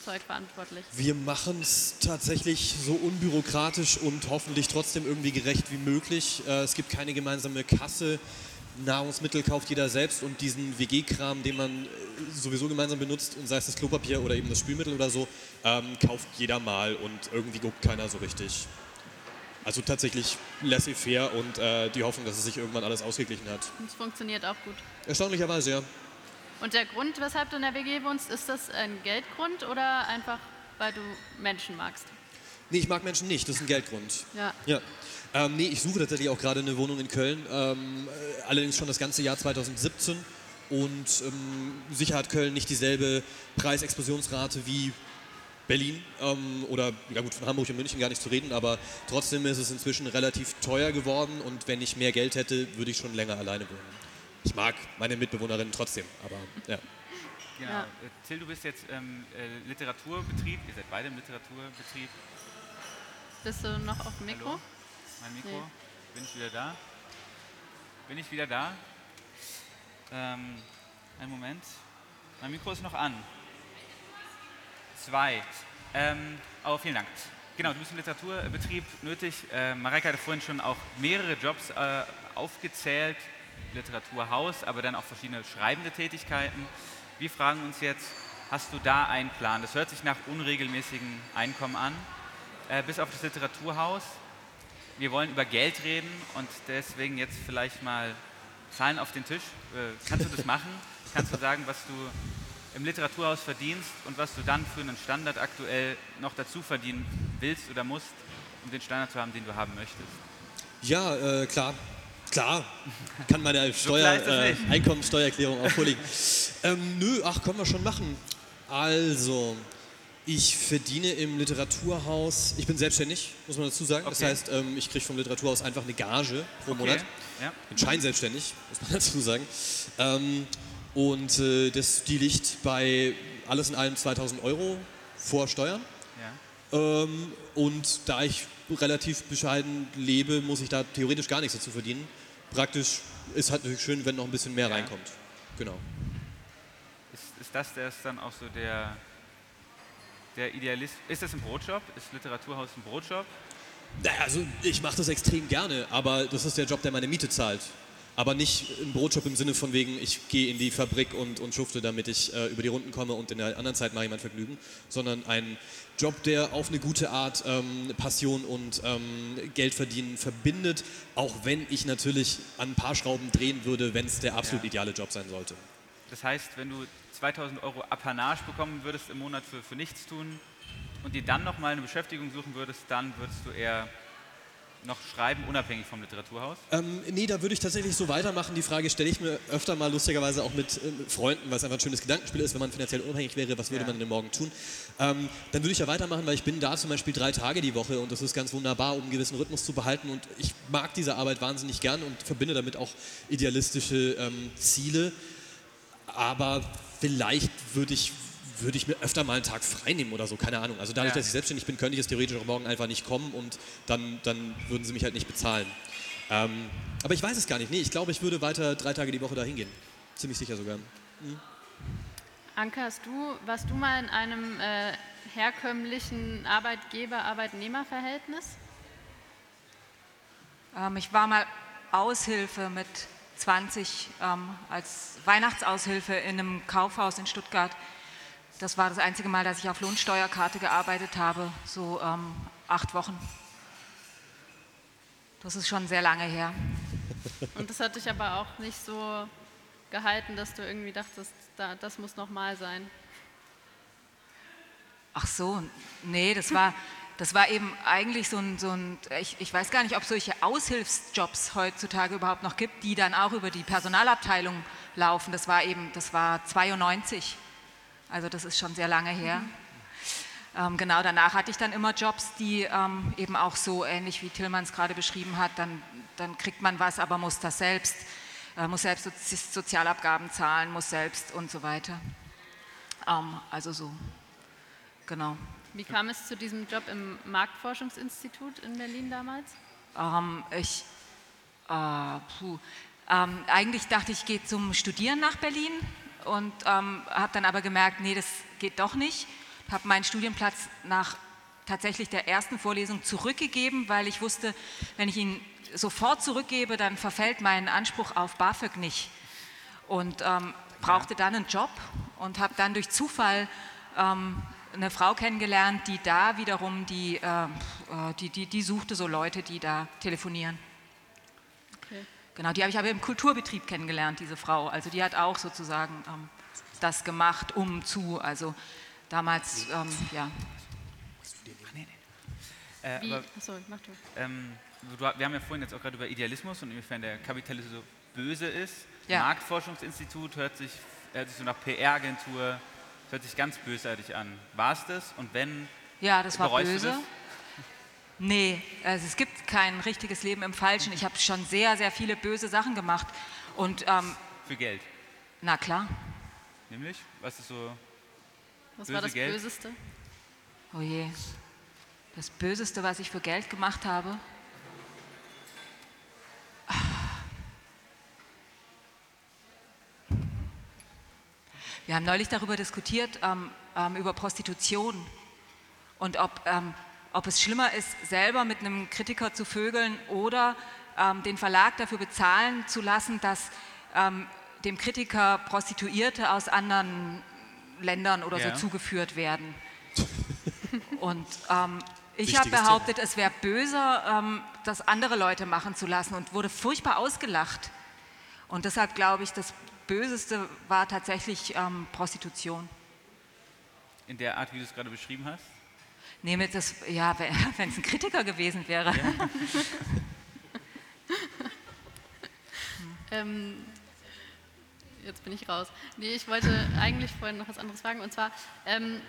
[0.04, 0.84] Zeug verantwortlich?
[0.94, 6.44] Wir machen es tatsächlich so unbürokratisch und hoffentlich trotzdem irgendwie gerecht wie möglich.
[6.48, 8.20] Äh, es gibt keine gemeinsame Kasse.
[8.86, 11.88] Nahrungsmittel kauft jeder selbst und diesen WG-Kram, den man äh,
[12.34, 15.28] sowieso gemeinsam benutzt, und sei es das Klopapier oder eben das Spülmittel oder so,
[15.64, 18.66] ähm, kauft jeder mal und irgendwie guckt keiner so richtig.
[19.64, 23.70] Also tatsächlich laissez-faire und äh, die Hoffnung, dass es sich irgendwann alles ausgeglichen hat.
[23.78, 24.74] Und es funktioniert auch gut.
[25.06, 25.82] Erstaunlicherweise, ja.
[26.62, 30.40] Und der Grund, weshalb du in der WG wohnst, ist das ein Geldgrund oder einfach,
[30.78, 31.02] weil du
[31.42, 32.06] Menschen magst?
[32.70, 34.26] Nee, ich mag Menschen nicht, das ist ein Geldgrund.
[34.36, 34.54] Ja.
[34.66, 34.80] Ja.
[35.34, 38.88] Ähm, nee, ich suche tatsächlich auch gerade eine Wohnung in Köln, ähm, äh, allerdings schon
[38.88, 40.18] das ganze Jahr 2017.
[40.70, 43.24] Und ähm, sicher hat Köln nicht dieselbe
[43.58, 44.94] Preisexplosionsrate wie
[45.68, 49.46] Berlin ähm, oder ja gut, von Hamburg und München gar nicht zu reden, aber trotzdem
[49.46, 53.14] ist es inzwischen relativ teuer geworden und wenn ich mehr Geld hätte, würde ich schon
[53.14, 54.11] länger alleine wohnen.
[54.44, 56.36] Ich mag meine Mitbewohnerinnen trotzdem, aber
[56.68, 56.80] ja.
[57.60, 57.72] Genau.
[57.72, 57.88] Ja.
[58.28, 62.10] Till, du bist jetzt ähm, äh, Literaturbetrieb, ihr seid beide im Literaturbetrieb.
[63.44, 64.50] Bist du noch auf dem Mikro?
[64.50, 64.60] Hallo?
[65.22, 65.50] Mein Mikro.
[65.50, 66.16] Nee.
[66.16, 66.76] Bin ich wieder da?
[68.08, 68.74] Bin ich wieder da?
[70.12, 70.56] Ähm,
[71.20, 71.64] einen Moment.
[72.42, 73.14] Mein Mikro ist noch an.
[74.98, 75.44] Zwei.
[75.94, 77.08] Ähm, aber vielen Dank.
[77.58, 79.36] Genau, du bist im Literaturbetrieb nötig.
[79.54, 83.18] Äh, Mareike hatte vorhin schon auch mehrere Jobs äh, aufgezählt.
[83.74, 86.66] Literaturhaus, aber dann auch verschiedene schreibende Tätigkeiten.
[87.20, 88.08] Wir fragen uns jetzt,
[88.50, 89.62] hast du da einen Plan?
[89.62, 91.94] Das hört sich nach unregelmäßigem Einkommen an.
[92.70, 94.04] Äh, bis auf das Literaturhaus.
[94.98, 98.14] Wir wollen über Geld reden und deswegen jetzt vielleicht mal
[98.76, 99.44] Zahlen auf den Tisch.
[99.76, 100.70] Äh, kannst du das machen?
[101.14, 101.94] Kannst du sagen, was du
[102.76, 107.06] im Literaturhaus verdienst und was du dann für einen Standard aktuell noch dazu verdienen
[107.40, 108.14] willst oder musst,
[108.64, 110.08] um den Standard zu haben, den du haben möchtest?
[110.82, 111.74] Ja, äh, klar.
[112.32, 112.66] Klar,
[113.28, 114.56] kann meine Steuer, das äh.
[114.70, 116.00] Einkommensteuererklärung auch vorlegen.
[116.64, 118.16] ähm, nö, ach, können wir schon machen.
[118.70, 119.56] Also,
[120.26, 124.06] ich verdiene im Literaturhaus, ich bin selbstständig, muss man dazu sagen.
[124.06, 124.30] Das Okay.
[124.32, 126.80] heißt, ähm, ich kriege vom Literaturhaus einfach eine Gage pro Okay.
[126.80, 127.06] Monat.
[127.42, 127.52] Ja.
[127.70, 129.46] bin scheinselbstständig, muss man dazu sagen.
[129.98, 130.48] Ähm,
[130.94, 133.14] und äh, das, die liegt bei
[133.48, 134.78] alles in allem 2000 Euro
[135.18, 135.82] vor Steuern.
[136.72, 137.04] Ja.
[137.04, 138.46] Ähm, und da ich
[138.80, 142.08] relativ bescheiden lebe, muss ich da theoretisch gar nichts dazu verdienen.
[142.54, 143.00] Praktisch
[143.36, 144.76] ist halt natürlich schön, wenn noch ein bisschen mehr Ja.
[144.76, 145.12] reinkommt.
[145.58, 145.78] Genau.
[147.14, 148.96] Ist, ist das der ist dann auch so der,
[150.36, 150.94] der Idealist?
[151.08, 151.82] Ist das ein Brotjob?
[151.96, 153.26] Ist Literaturhaus ein Brotjob?
[154.04, 157.28] Naja, also ich mache das extrem gerne, aber das ist der Job, der meine Miete
[157.28, 157.62] zahlt.
[158.22, 161.56] Aber nicht ein Brotjob im Sinne von wegen, ich gehe in die Fabrik und, und
[161.56, 164.12] schufte, damit ich äh, über die Runden komme und in der anderen Zeit mache ich
[164.12, 165.58] mein Vergnügen, sondern ein
[165.98, 169.02] Job, der auf eine gute Art ähm, Passion und ähm,
[169.56, 170.84] Geld verdienen verbindet,
[171.16, 174.68] auch wenn ich natürlich an ein paar Schrauben drehen würde, wenn es der absolut Ja.
[174.68, 175.56] ideale Job sein sollte.
[176.12, 180.40] Das heißt, wenn du 2000 Euro Apanage bekommen würdest im Monat für, für nichts tun
[181.04, 183.90] und dir dann nochmal eine Beschäftigung suchen würdest, dann würdest du eher
[184.84, 186.58] noch schreiben, unabhängig vom Literaturhaus?
[186.72, 188.56] Ähm, nee, da würde ich tatsächlich so weitermachen.
[188.56, 191.64] Die Frage stelle ich mir öfter mal lustigerweise auch mit, äh, mit Freunden, weil es
[191.64, 193.88] einfach ein schönes Gedankenspiel ist, wenn man finanziell unabhängig wäre, was würde Ja.
[193.90, 194.52] man denn morgen tun?
[195.00, 197.76] Ähm, dann würde ich ja weitermachen, weil ich bin da zum Beispiel drei Tage die
[197.76, 200.94] Woche und das ist ganz wunderbar, um einen gewissen Rhythmus zu behalten und ich mag
[200.96, 202.90] diese Arbeit wahnsinnig gern und verbinde damit auch
[203.30, 205.12] idealistische ähm, Ziele.
[206.08, 206.62] Aber
[207.00, 208.12] vielleicht würde ich,
[208.64, 210.80] würde ich mir öfter mal einen Tag frei nehmen oder so, keine Ahnung.
[210.80, 211.18] Also dadurch, Ja.
[211.20, 214.20] dass ich selbstständig bin, könnte ich es theoretisch auch morgen einfach nicht kommen und dann,
[214.24, 215.68] dann würden sie mich halt nicht bezahlen.
[216.30, 216.70] Ähm,
[217.04, 217.72] aber ich weiß es gar nicht.
[217.72, 219.70] Nee, ich glaube, ich würde weiter drei Tage die Woche dahin gehen.
[220.16, 220.78] Ziemlich sicher sogar.
[222.56, 224.94] Anke, hast du, warst du mal in einem äh,
[225.34, 228.46] herkömmlichen Arbeitgeber-Arbeitnehmer-Verhältnis?
[230.78, 231.46] Ähm, ich war mal
[231.92, 232.88] Aushilfe mit
[233.38, 237.72] 20 ähm, als Weihnachtsaushilfe in einem Kaufhaus in Stuttgart.
[238.62, 242.32] Das war das einzige Mal, dass ich auf Lohnsteuerkarte gearbeitet habe, so ähm,
[242.68, 243.18] acht Wochen.
[245.42, 246.54] Das ist schon sehr lange her.
[247.56, 249.28] Und das hat dich aber auch nicht so
[249.90, 252.88] gehalten, dass du irgendwie dachtest, da, das muss nochmal sein.
[255.16, 255.64] Ach so,
[256.04, 256.76] nee, das war,
[257.18, 260.36] das war eben eigentlich so ein, so ein ich, ich weiß gar nicht, ob solche
[260.42, 264.64] Aushilfsjobs heutzutage überhaupt noch gibt, die dann auch über die Personalabteilung
[264.96, 265.32] laufen.
[265.32, 267.38] Das war eben, das war 92.
[268.12, 269.42] Also das ist schon sehr lange her.
[270.58, 274.28] Ähm, genau, danach hatte ich dann immer Jobs, die ähm, eben auch so ähnlich wie
[274.28, 275.82] Tillmann es gerade beschrieben hat, dann,
[276.18, 277.96] dann kriegt man was, aber muss das selbst,
[278.58, 282.02] äh, muss selbst Sozi Sozialabgaben zahlen, muss selbst und so weiter.
[283.08, 283.90] Ähm, also so,
[285.08, 285.38] genau.
[285.74, 289.54] Wie kam es zu diesem Job im Marktforschungsinstitut in Berlin damals?
[289.98, 290.84] Ähm, ich,
[291.70, 292.60] äh, puh.
[293.10, 295.72] Ähm, eigentlich dachte ich, ich gehe zum Studieren nach Berlin
[296.26, 298.28] und ähm, habe dann aber gemerkt, nee, das
[298.60, 299.28] geht doch nicht.
[299.72, 301.18] Habe meinen Studienplatz nach
[301.66, 304.54] tatsächlich der ersten Vorlesung zurückgegeben, weil ich wusste,
[304.98, 305.40] wenn ich ihn
[305.74, 309.10] sofort zurückgebe, dann verfällt mein Anspruch auf BAföG nicht.
[309.88, 311.70] Und ähm, brauchte dann einen Job
[312.18, 313.48] und habe dann durch Zufall
[313.98, 314.42] ähm,
[314.74, 317.48] eine Frau kennengelernt, die da wiederum, die, äh, äh,
[318.20, 320.58] die, die, die suchte so Leute, die da telefonieren.
[322.42, 324.68] Genau, die habe ich aber im Kulturbetrieb kennengelernt, diese Frau.
[324.68, 326.28] Also die hat auch sozusagen ähm,
[326.80, 328.56] das gemacht, um zu, also
[329.10, 330.32] damals, ähm, ja.
[332.82, 333.92] Äh, aber, Achso, mach du.
[334.18, 334.54] ähm,
[334.98, 337.84] du, wir haben ja vorhin jetzt auch gerade über Idealismus und inwiefern der Kapitalismus so
[338.16, 338.88] böse ist.
[339.08, 339.20] Ja.
[339.20, 340.72] Marktforschungsinstitut hört sich,
[341.14, 342.60] hört sich so nach PR-Agentur,
[343.12, 344.36] hört sich ganz bösartig an.
[344.54, 345.14] War es das?
[345.18, 345.68] Und wenn,
[346.00, 346.98] Ja, das war böse.
[348.24, 350.94] Nee, also es gibt kein richtiges Leben im Falschen.
[350.94, 353.08] Ich habe schon sehr, sehr viele böse Sachen gemacht.
[353.58, 354.80] Und ähm, für Geld?
[355.42, 355.88] na klar,
[356.70, 357.76] Nämlich, was ist so,
[358.78, 359.34] Was Böse war das Geld?
[359.34, 359.72] Böseste?
[360.76, 361.10] oh je,
[362.16, 364.16] das Böseste, was ich für Geld gemacht habe.
[371.88, 375.04] Wir haben neulich darüber diskutiert, ähm, ähm, über Prostitution
[375.98, 376.76] und ob, ähm,
[377.14, 380.56] ob es schlimmer ist, selber mit einem Kritiker zu vögeln oder
[380.98, 383.50] ähm, den Verlag dafür bezahlen zu lassen, dass
[383.96, 384.28] ähm,
[384.64, 387.22] dem Kritiker Prostituierte aus anderen
[387.82, 388.52] Ländern oder Ja.
[388.56, 389.54] so zugeführt werden.
[391.00, 391.80] Und ähm,
[392.18, 392.62] ich habe Thema.
[392.64, 397.72] behauptet, es wäre böser, ähm, das andere Leute machen zu lassen und wurde furchtbar ausgelacht.
[398.48, 399.54] Und deshalb glaube ich, das
[399.88, 402.70] Böseste war tatsächlich ähm, Prostitution.
[404.08, 405.44] in der Art, wie du es gerade beschrieben hast?
[406.24, 407.16] Nehme das, ja,
[407.58, 408.94] wenn es ein Kritiker gewesen wäre.
[413.12, 413.66] Ähm,
[415.04, 415.68] jetzt bin ich raus.
[415.98, 418.00] Nee, ich wollte eigentlich vorhin noch was anderes fragen.
[418.00, 418.32] Und zwar,
[418.66, 419.02] ähm,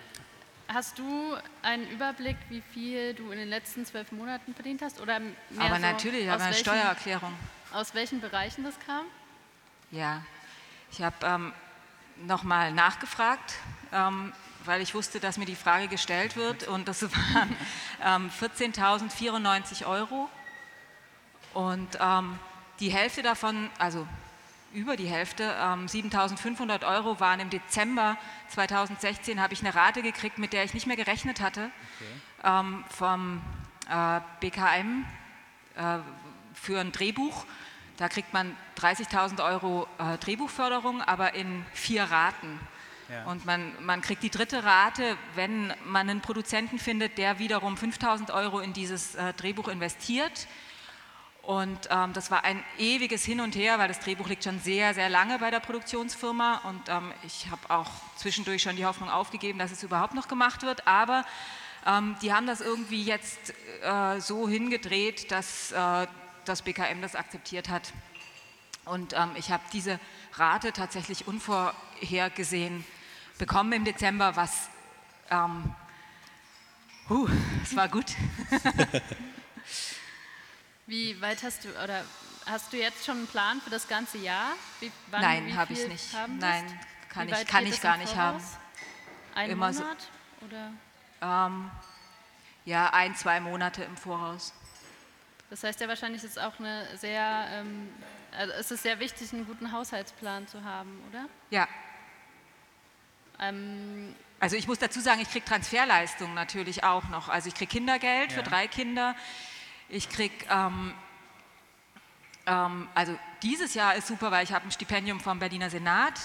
[0.67, 4.99] hast du einen Überblick, wie viel du in den letzten zwölf Monaten verdient hast?
[4.99, 7.33] Oder mehr Aber so natürlich, ich habe eine welchen- Steuererklärung.
[7.71, 9.05] Aus welchen Bereichen das kam?
[9.91, 10.21] Ja,
[10.91, 11.53] ich habe ähm,
[12.17, 13.53] nochmal nachgefragt,
[13.93, 14.33] ähm,
[14.65, 17.55] weil ich wusste, dass mir die Frage gestellt wird und das waren
[18.03, 20.29] ähm, 14.094 Euro
[21.53, 22.39] und ähm,
[22.79, 24.07] die Hälfte davon, also
[24.73, 28.17] über die Hälfte, ähm, 7.500 Euro waren im Dezember
[28.49, 31.69] 2016, habe ich eine Rate gekriegt, mit der ich nicht mehr gerechnet hatte,
[32.43, 33.41] ähm, vom
[33.89, 35.05] äh, BKM
[35.75, 35.99] äh,
[36.53, 37.45] für ein Drehbuch.
[37.97, 42.59] Da kriegt man 30.000 Euro äh, Drehbuchförderung, aber in vier Raten.
[43.13, 43.25] Ja.
[43.25, 48.33] Und man, man kriegt die dritte Rate, wenn man einen Produzenten findet, der wiederum 5.000
[48.33, 50.47] Euro in dieses äh, Drehbuch investiert.
[51.43, 54.93] Und ähm, das war ein ewiges Hin und Her, weil das Drehbuch liegt schon sehr,
[54.93, 56.61] sehr lange bei der Produktionsfirma.
[56.63, 60.63] Und ähm, ich habe auch zwischendurch schon die Hoffnung aufgegeben, dass es überhaupt noch gemacht
[60.63, 60.87] wird.
[60.87, 61.25] Aber
[61.85, 66.07] ähm, die haben das irgendwie jetzt äh, so hingedreht, dass äh,
[66.45, 67.93] das BKM das akzeptiert hat.
[68.85, 69.99] Und ähm, ich habe diese
[70.33, 72.85] Rate tatsächlich unvorhergesehen
[73.37, 74.69] bekommen im Dezember, was,
[75.29, 75.73] ähm,
[77.09, 77.27] huh,
[77.63, 78.05] es war gut.
[80.85, 82.03] Wie weit hast du, oder
[82.45, 84.53] hast du jetzt schon einen Plan für das ganze Jahr?
[84.79, 86.13] Wie, wann, Nein, habe ich nicht.
[86.39, 88.43] Nein, kann ich, kann ich gar nicht haben.
[89.35, 90.09] Ein Immer so- Monat?
[90.41, 90.71] Oder?
[91.21, 91.71] Ähm,
[92.65, 94.53] ja, ein, zwei Monate im Voraus.
[95.49, 97.89] Das heißt ja wahrscheinlich ist es auch eine sehr, ähm,
[98.35, 101.25] also es ist sehr wichtig, einen guten Haushaltsplan zu haben, oder?
[101.49, 101.67] Ja,
[103.39, 107.29] Ähm, also ich muss dazu sagen, ich kriege Transferleistungen natürlich auch noch.
[107.29, 108.37] Also ich kriege Kindergeld Ja.
[108.37, 109.15] für drei Kinder.
[109.89, 110.93] Ich kriege, ähm,
[112.45, 116.19] ähm, also dieses Jahr ist super, weil ich habe ein Stipendium vom Berliner Senat,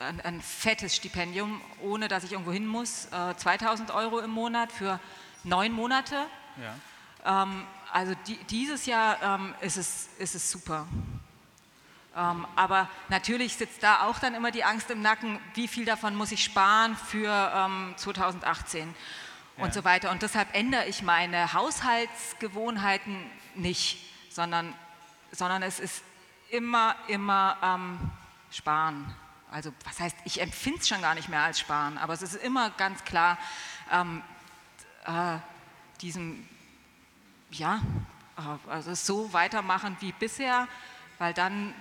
[0.00, 4.72] ein, ein fettes Stipendium, ohne dass ich irgendwo hin muss, äh, 2000 Euro im Monat
[4.72, 4.98] für
[5.44, 6.26] neun Monate.
[7.24, 7.42] Ja.
[7.42, 10.88] Ähm, also die, dieses Jahr ähm, ist, es, ist es super.
[12.16, 16.14] Ähm, aber natürlich sitzt da auch dann immer die Angst im Nacken, wie viel davon
[16.14, 18.94] muss ich sparen für ähm, 2018
[19.56, 19.72] und Ja.
[19.72, 20.10] so weiter.
[20.10, 23.18] Und deshalb ändere ich meine Haushaltsgewohnheiten
[23.54, 23.98] nicht,
[24.30, 24.74] sondern,
[25.32, 26.04] sondern es ist
[26.50, 28.10] immer, immer ähm,
[28.50, 29.12] Sparen.
[29.50, 32.34] Also was heißt, ich empfinde es schon gar nicht mehr als Sparen, aber es ist
[32.36, 33.38] immer ganz klar
[33.92, 34.22] ähm,
[35.06, 35.38] äh,
[36.00, 36.48] diesem
[37.50, 37.80] ja,
[38.36, 40.66] äh, also so weitermachen wie bisher,
[41.18, 41.74] weil dann,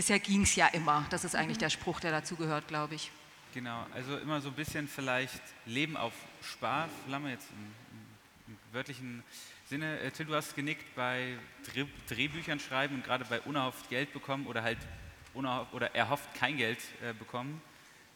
[0.00, 1.04] bisher ging es ja immer.
[1.10, 3.10] Das ist eigentlich der Spruch, der dazu gehört, glaube ich.
[3.52, 7.66] Genau, also immer so ein bisschen vielleicht Leben auf Sparflamme, jetzt im,
[8.48, 9.22] im, im wörtlichen
[9.66, 10.00] Sinne.
[10.00, 11.36] Äh, Till, du hast genickt bei
[11.70, 14.78] Dreh, Drehbüchern schreiben und gerade bei unerhofft Geld bekommen oder halt
[15.34, 17.60] unerhofft, oder erhofft kein Geld äh, bekommen.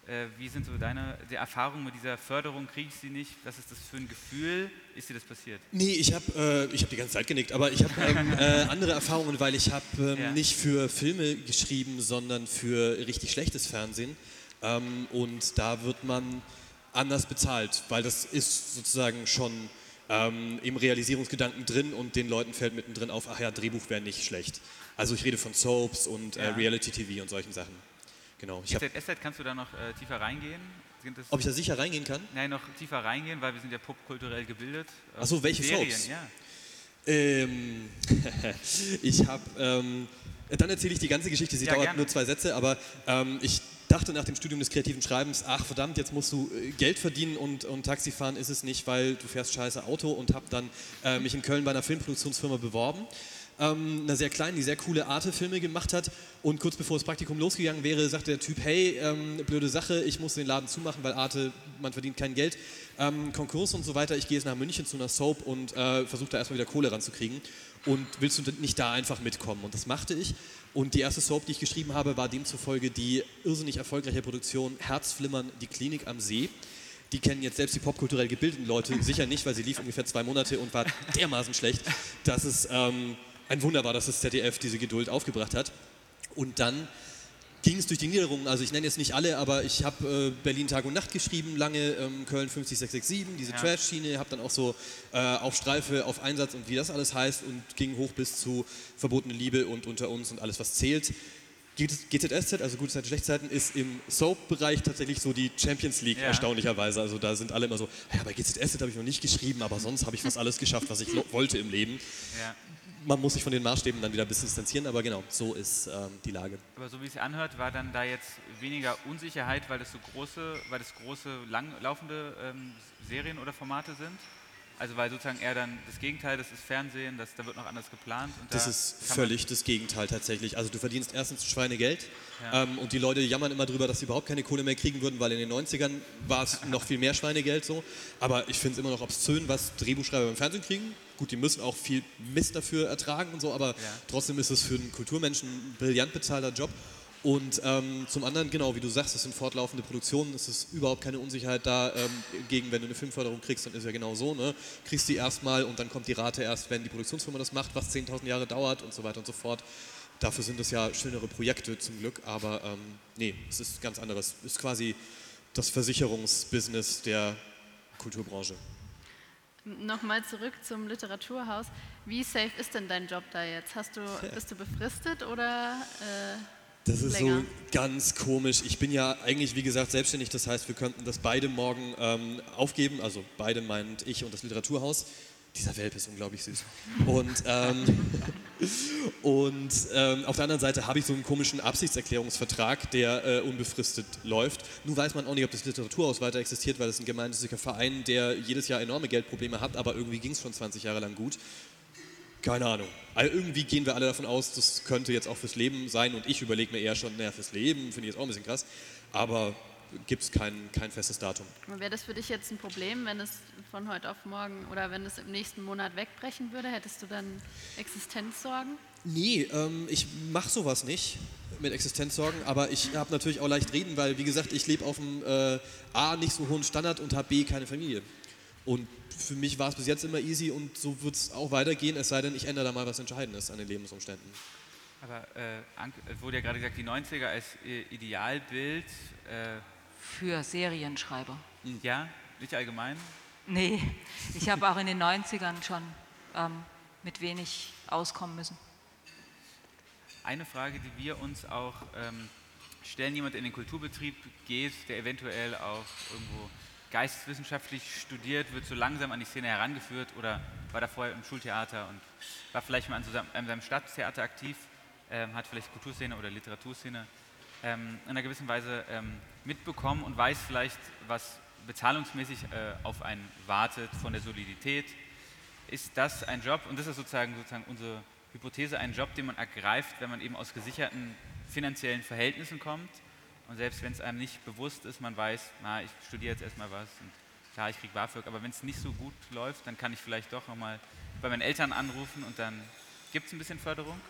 [0.06, 2.66] Äh, wie sind so deine Erfahrungen mit dieser Förderung?
[2.66, 3.30] Kriege ich sie nicht?
[3.42, 4.70] Was ist das für ein Gefühl?
[4.94, 5.60] Ist dir das passiert?
[5.72, 8.92] Nee, ich habe äh, hab die ganze Zeit genickt, aber ich habe ähm, äh, andere
[8.92, 10.30] Erfahrungen, weil ich habe ähm, Ja.
[10.32, 14.14] nicht für Filme geschrieben, sondern für richtig schlechtes Fernsehen.
[14.62, 16.42] Ähm, und da wird man
[16.92, 19.52] anders bezahlt, weil das ist sozusagen schon
[20.10, 24.22] ähm, im Realisierungsgedanken drin und den Leuten fällt mittendrin auf, ach ja, Drehbuch wäre nicht
[24.22, 24.60] schlecht.
[24.98, 26.50] Also ich rede von Soaps und äh, Ja.
[26.54, 27.74] Reality-TV und solchen Sachen.
[28.38, 28.62] Genau.
[28.64, 30.60] Ich GZSZ, kannst du da noch äh, tiefer reingehen?
[31.30, 32.22] Ob ich da sicher reingehen kann?
[32.34, 34.88] Nein, noch tiefer reingehen, weil wir sind ja popkulturell gebildet.
[34.88, 36.06] Äh, Ach so, welche Serien, Soaps?
[36.08, 36.26] ja.
[37.06, 37.90] Ähm,
[39.02, 40.08] ich habe, ähm,
[40.48, 41.98] dann erzähle ich die ganze Geschichte, sie Ja, dauert gerne.
[41.98, 45.98] nur zwei Sätze, aber ähm, ich dachte nach dem Studium des kreativen Schreibens, ach verdammt,
[45.98, 49.26] jetzt musst du äh, Geld verdienen und, und Taxi fahren ist es nicht, weil du
[49.28, 50.70] fährst scheiße Auto und habe dann
[51.04, 53.06] äh, mich in Köln bei einer Filmproduktionsfirma beworben.
[53.58, 56.10] Ähm, einer sehr kleinen, die sehr coole Arte-Filme gemacht hat.
[56.42, 60.18] Und kurz bevor das Praktikum losgegangen wäre, sagte der Typ, hey, ähm, blöde Sache, ich
[60.18, 62.58] muss den Laden zumachen, weil Arte, man verdient kein Geld.
[62.98, 66.04] Ähm, Konkurs und so weiter, ich gehe jetzt nach München zu einer Soap und äh,
[66.04, 67.40] versuche da erstmal wieder Kohle ranzukriegen.
[67.86, 69.62] Und willst du nicht da einfach mitkommen?
[69.62, 70.34] Und das machte ich.
[70.72, 75.50] Und die erste Soap, die ich geschrieben habe, war demzufolge die irrsinnig erfolgreiche Produktion Herzflimmern,
[75.60, 76.48] die Klinik am See.
[77.12, 80.24] Die kennen jetzt selbst die popkulturell gebildeten Leute sicher nicht, weil sie lief ungefähr zwei
[80.24, 81.82] Monate und war dermaßen schlecht,
[82.24, 83.16] dass es ähm,
[83.48, 85.72] ein Wunder war, dass das ZDF diese Geduld aufgebracht hat.
[86.34, 86.88] Und dann
[87.62, 90.42] ging es durch die Niederungen, also ich nenne jetzt nicht alle, aber ich habe äh,
[90.42, 93.56] Berlin Tag und Nacht geschrieben, lange ähm, Köln 50667, diese Ja.
[93.58, 94.74] Trash-Schiene, habe dann auch so
[95.12, 98.66] äh, auf Streife, auf Einsatz und wie das alles heißt und ging hoch bis zu
[98.98, 101.14] Verbotene Liebe und Unter uns und alles, was zählt.
[101.76, 106.24] GZSZ, also gute Zeiten, schlechte Zeiten, ist im Soap-Bereich tatsächlich so die Champions League, Ja.
[106.24, 107.00] erstaunlicherweise.
[107.00, 109.80] Also da sind alle immer so, ja, bei GZSZ habe ich noch nicht geschrieben, aber
[109.80, 111.98] sonst habe ich fast alles geschafft, was ich wollte im Leben.
[112.40, 112.54] ja.
[113.06, 115.86] Man muss sich von den Maßstäben dann wieder ein bisschen distanzieren, aber genau, so ist
[115.88, 116.58] ähm, die Lage.
[116.76, 119.98] Aber so wie es sich anhört, war dann da jetzt weniger Unsicherheit, weil das so
[120.12, 122.72] große, weil das große, langlaufende ähm,
[123.08, 124.18] Serien oder Formate sind?
[124.76, 127.88] Also weil sozusagen eher dann das Gegenteil, das ist Fernsehen, das, da wird noch anders
[127.90, 128.32] geplant.
[128.40, 130.56] Und Das da ist völlig das Gegenteil tatsächlich.
[130.56, 132.06] Also du verdienst erstens Schweinegeld
[132.42, 132.64] Ja.
[132.64, 135.20] ähm, und die Leute jammern immer drüber, dass sie überhaupt keine Kohle mehr kriegen würden,
[135.20, 135.92] weil in den 90ern
[136.26, 137.84] war es noch viel mehr Schweinegeld so.
[138.18, 140.92] Aber ich finde es immer noch obszön, was Drehbuchschreiber im Fernsehen kriegen.
[141.16, 142.02] Gut, die müssen auch viel
[142.34, 143.74] Mist dafür ertragen und so, aber
[144.08, 146.70] trotzdem ist es für einen Kulturmenschen ein brillant bezahlter Job.
[147.24, 151.00] Und ähm, zum anderen, genau, wie du sagst, es sind fortlaufende Produktionen, es ist überhaupt
[151.00, 151.90] keine Unsicherheit da.
[151.96, 152.10] Ähm,
[152.50, 154.54] gegen, wenn du eine Filmförderung kriegst, dann ist ja genau so, ne?
[154.84, 157.94] Kriegst die erstmal und dann kommt die Rate erst, wenn die Produktionsfirma das macht, was
[157.94, 159.64] 10.000 Jahre dauert und so weiter und so fort.
[160.20, 162.78] Dafür sind es ja schönere Projekte zum Glück, aber ähm,
[163.16, 164.34] nee, es ist ganz anderes.
[164.40, 164.94] Es ist quasi
[165.54, 167.36] das Versicherungsbusiness der
[167.96, 168.54] Kulturbranche.
[169.64, 171.66] Nochmal zurück zum Literaturhaus.
[172.04, 173.74] Wie safe ist denn dein Job da jetzt?
[173.74, 174.02] Hast du,
[174.34, 176.36] bist du befristet oder äh,
[176.84, 177.38] Das ist länger?
[177.38, 178.62] so ganz komisch.
[178.66, 180.28] Ich bin ja eigentlich, wie gesagt, selbstständig.
[180.28, 183.00] Das heißt, wir könnten das beide morgen ähm, aufgeben.
[183.00, 185.06] Also beide meint ich und das Literaturhaus.
[185.56, 186.64] Dieser Welpe ist unglaublich süß.
[187.06, 187.84] Und, ähm,
[189.22, 194.06] und ähm, auf der anderen Seite habe ich so einen komischen Absichtserklärungsvertrag, der äh, unbefristet
[194.24, 194.64] läuft.
[194.84, 198.02] Nun weiß man auch nicht, ob das Literaturhaus weiter existiert, weil es ein gemeinnütziger Verein,
[198.02, 201.38] der jedes Jahr enorme Geldprobleme hat, aber irgendwie ging es schon 20 Jahre lang gut.
[202.42, 202.88] Keine Ahnung.
[203.14, 206.26] Also irgendwie gehen wir alle davon aus, das könnte jetzt auch fürs Leben sein und
[206.26, 208.66] ich überlege mir eher schon, naja, fürs Leben finde ich jetzt auch ein bisschen krass,
[209.12, 209.54] aber
[210.06, 211.46] gibt es kein, kein festes Datum.
[211.66, 213.30] Wäre das für dich jetzt ein Problem, wenn es
[213.70, 216.68] von heute auf morgen oder wenn es im nächsten Monat wegbrechen würde?
[216.68, 217.24] Hättest du dann
[217.76, 218.76] Existenzsorgen?
[219.04, 221.18] Nee, ähm, ich mache sowas nicht
[221.60, 224.98] mit Existenzsorgen, aber ich habe natürlich auch leicht reden, weil wie gesagt, ich lebe auf
[224.98, 225.58] einem äh,
[225.92, 228.02] A nicht so hohen Standard und habe B keine Familie.
[228.64, 231.96] Und für mich war es bis jetzt immer easy und so wird es auch weitergehen,
[231.96, 234.30] es sei denn, ich ändere da mal was Entscheidendes an den Lebensumständen.
[235.02, 235.60] Aber äh,
[236.20, 237.44] wurde ja gerade gesagt, die 90er als
[237.90, 238.86] Idealbild,
[239.28, 239.58] äh,
[240.10, 241.36] Für Serienschreiber.
[241.82, 242.08] ja,
[242.40, 242.96] nicht allgemein.
[243.46, 243.80] Nee,
[244.34, 245.82] ich habe auch in den 90ern schon
[246.34, 246.62] ähm,
[247.02, 248.56] mit wenig auskommen müssen.
[250.22, 252.28] Eine Frage, die wir uns auch ähm,
[252.82, 256.48] stellen, jemand in den Kulturbetrieb geht, der eventuell auch irgendwo
[256.90, 260.40] geisteswissenschaftlich studiert, wird so langsam an die Szene herangeführt oder
[260.72, 262.00] war da vorher im Schultheater und
[262.52, 264.56] war vielleicht mal an, so seinem- an seinem Stadttheater aktiv,
[265.10, 267.06] ähm, hat vielleicht Kulturszene oder Literaturszene
[267.64, 273.26] ähm, in einer gewissen Weise ähm, mitbekommen und weiß vielleicht, was bezahlungsmäßig äh, auf einen
[273.46, 274.84] wartet von der Solidität.
[275.68, 279.36] Ist das ein Job, und das ist sozusagen, sozusagen unsere Hypothese, ein Job, den man
[279.36, 281.14] ergreift, wenn man eben aus gesicherten
[281.48, 282.90] finanziellen Verhältnissen kommt
[283.48, 286.70] und selbst wenn es einem nicht bewusst ist, man weiß, na, ich studiere jetzt erstmal
[286.70, 287.10] was und
[287.54, 290.32] klar, ich kriege BAföG, aber wenn es nicht so gut läuft, dann kann ich vielleicht
[290.32, 290.80] doch nochmal
[291.22, 292.60] bei meinen Eltern anrufen und dann
[293.12, 294.00] gibt es ein bisschen Förderung.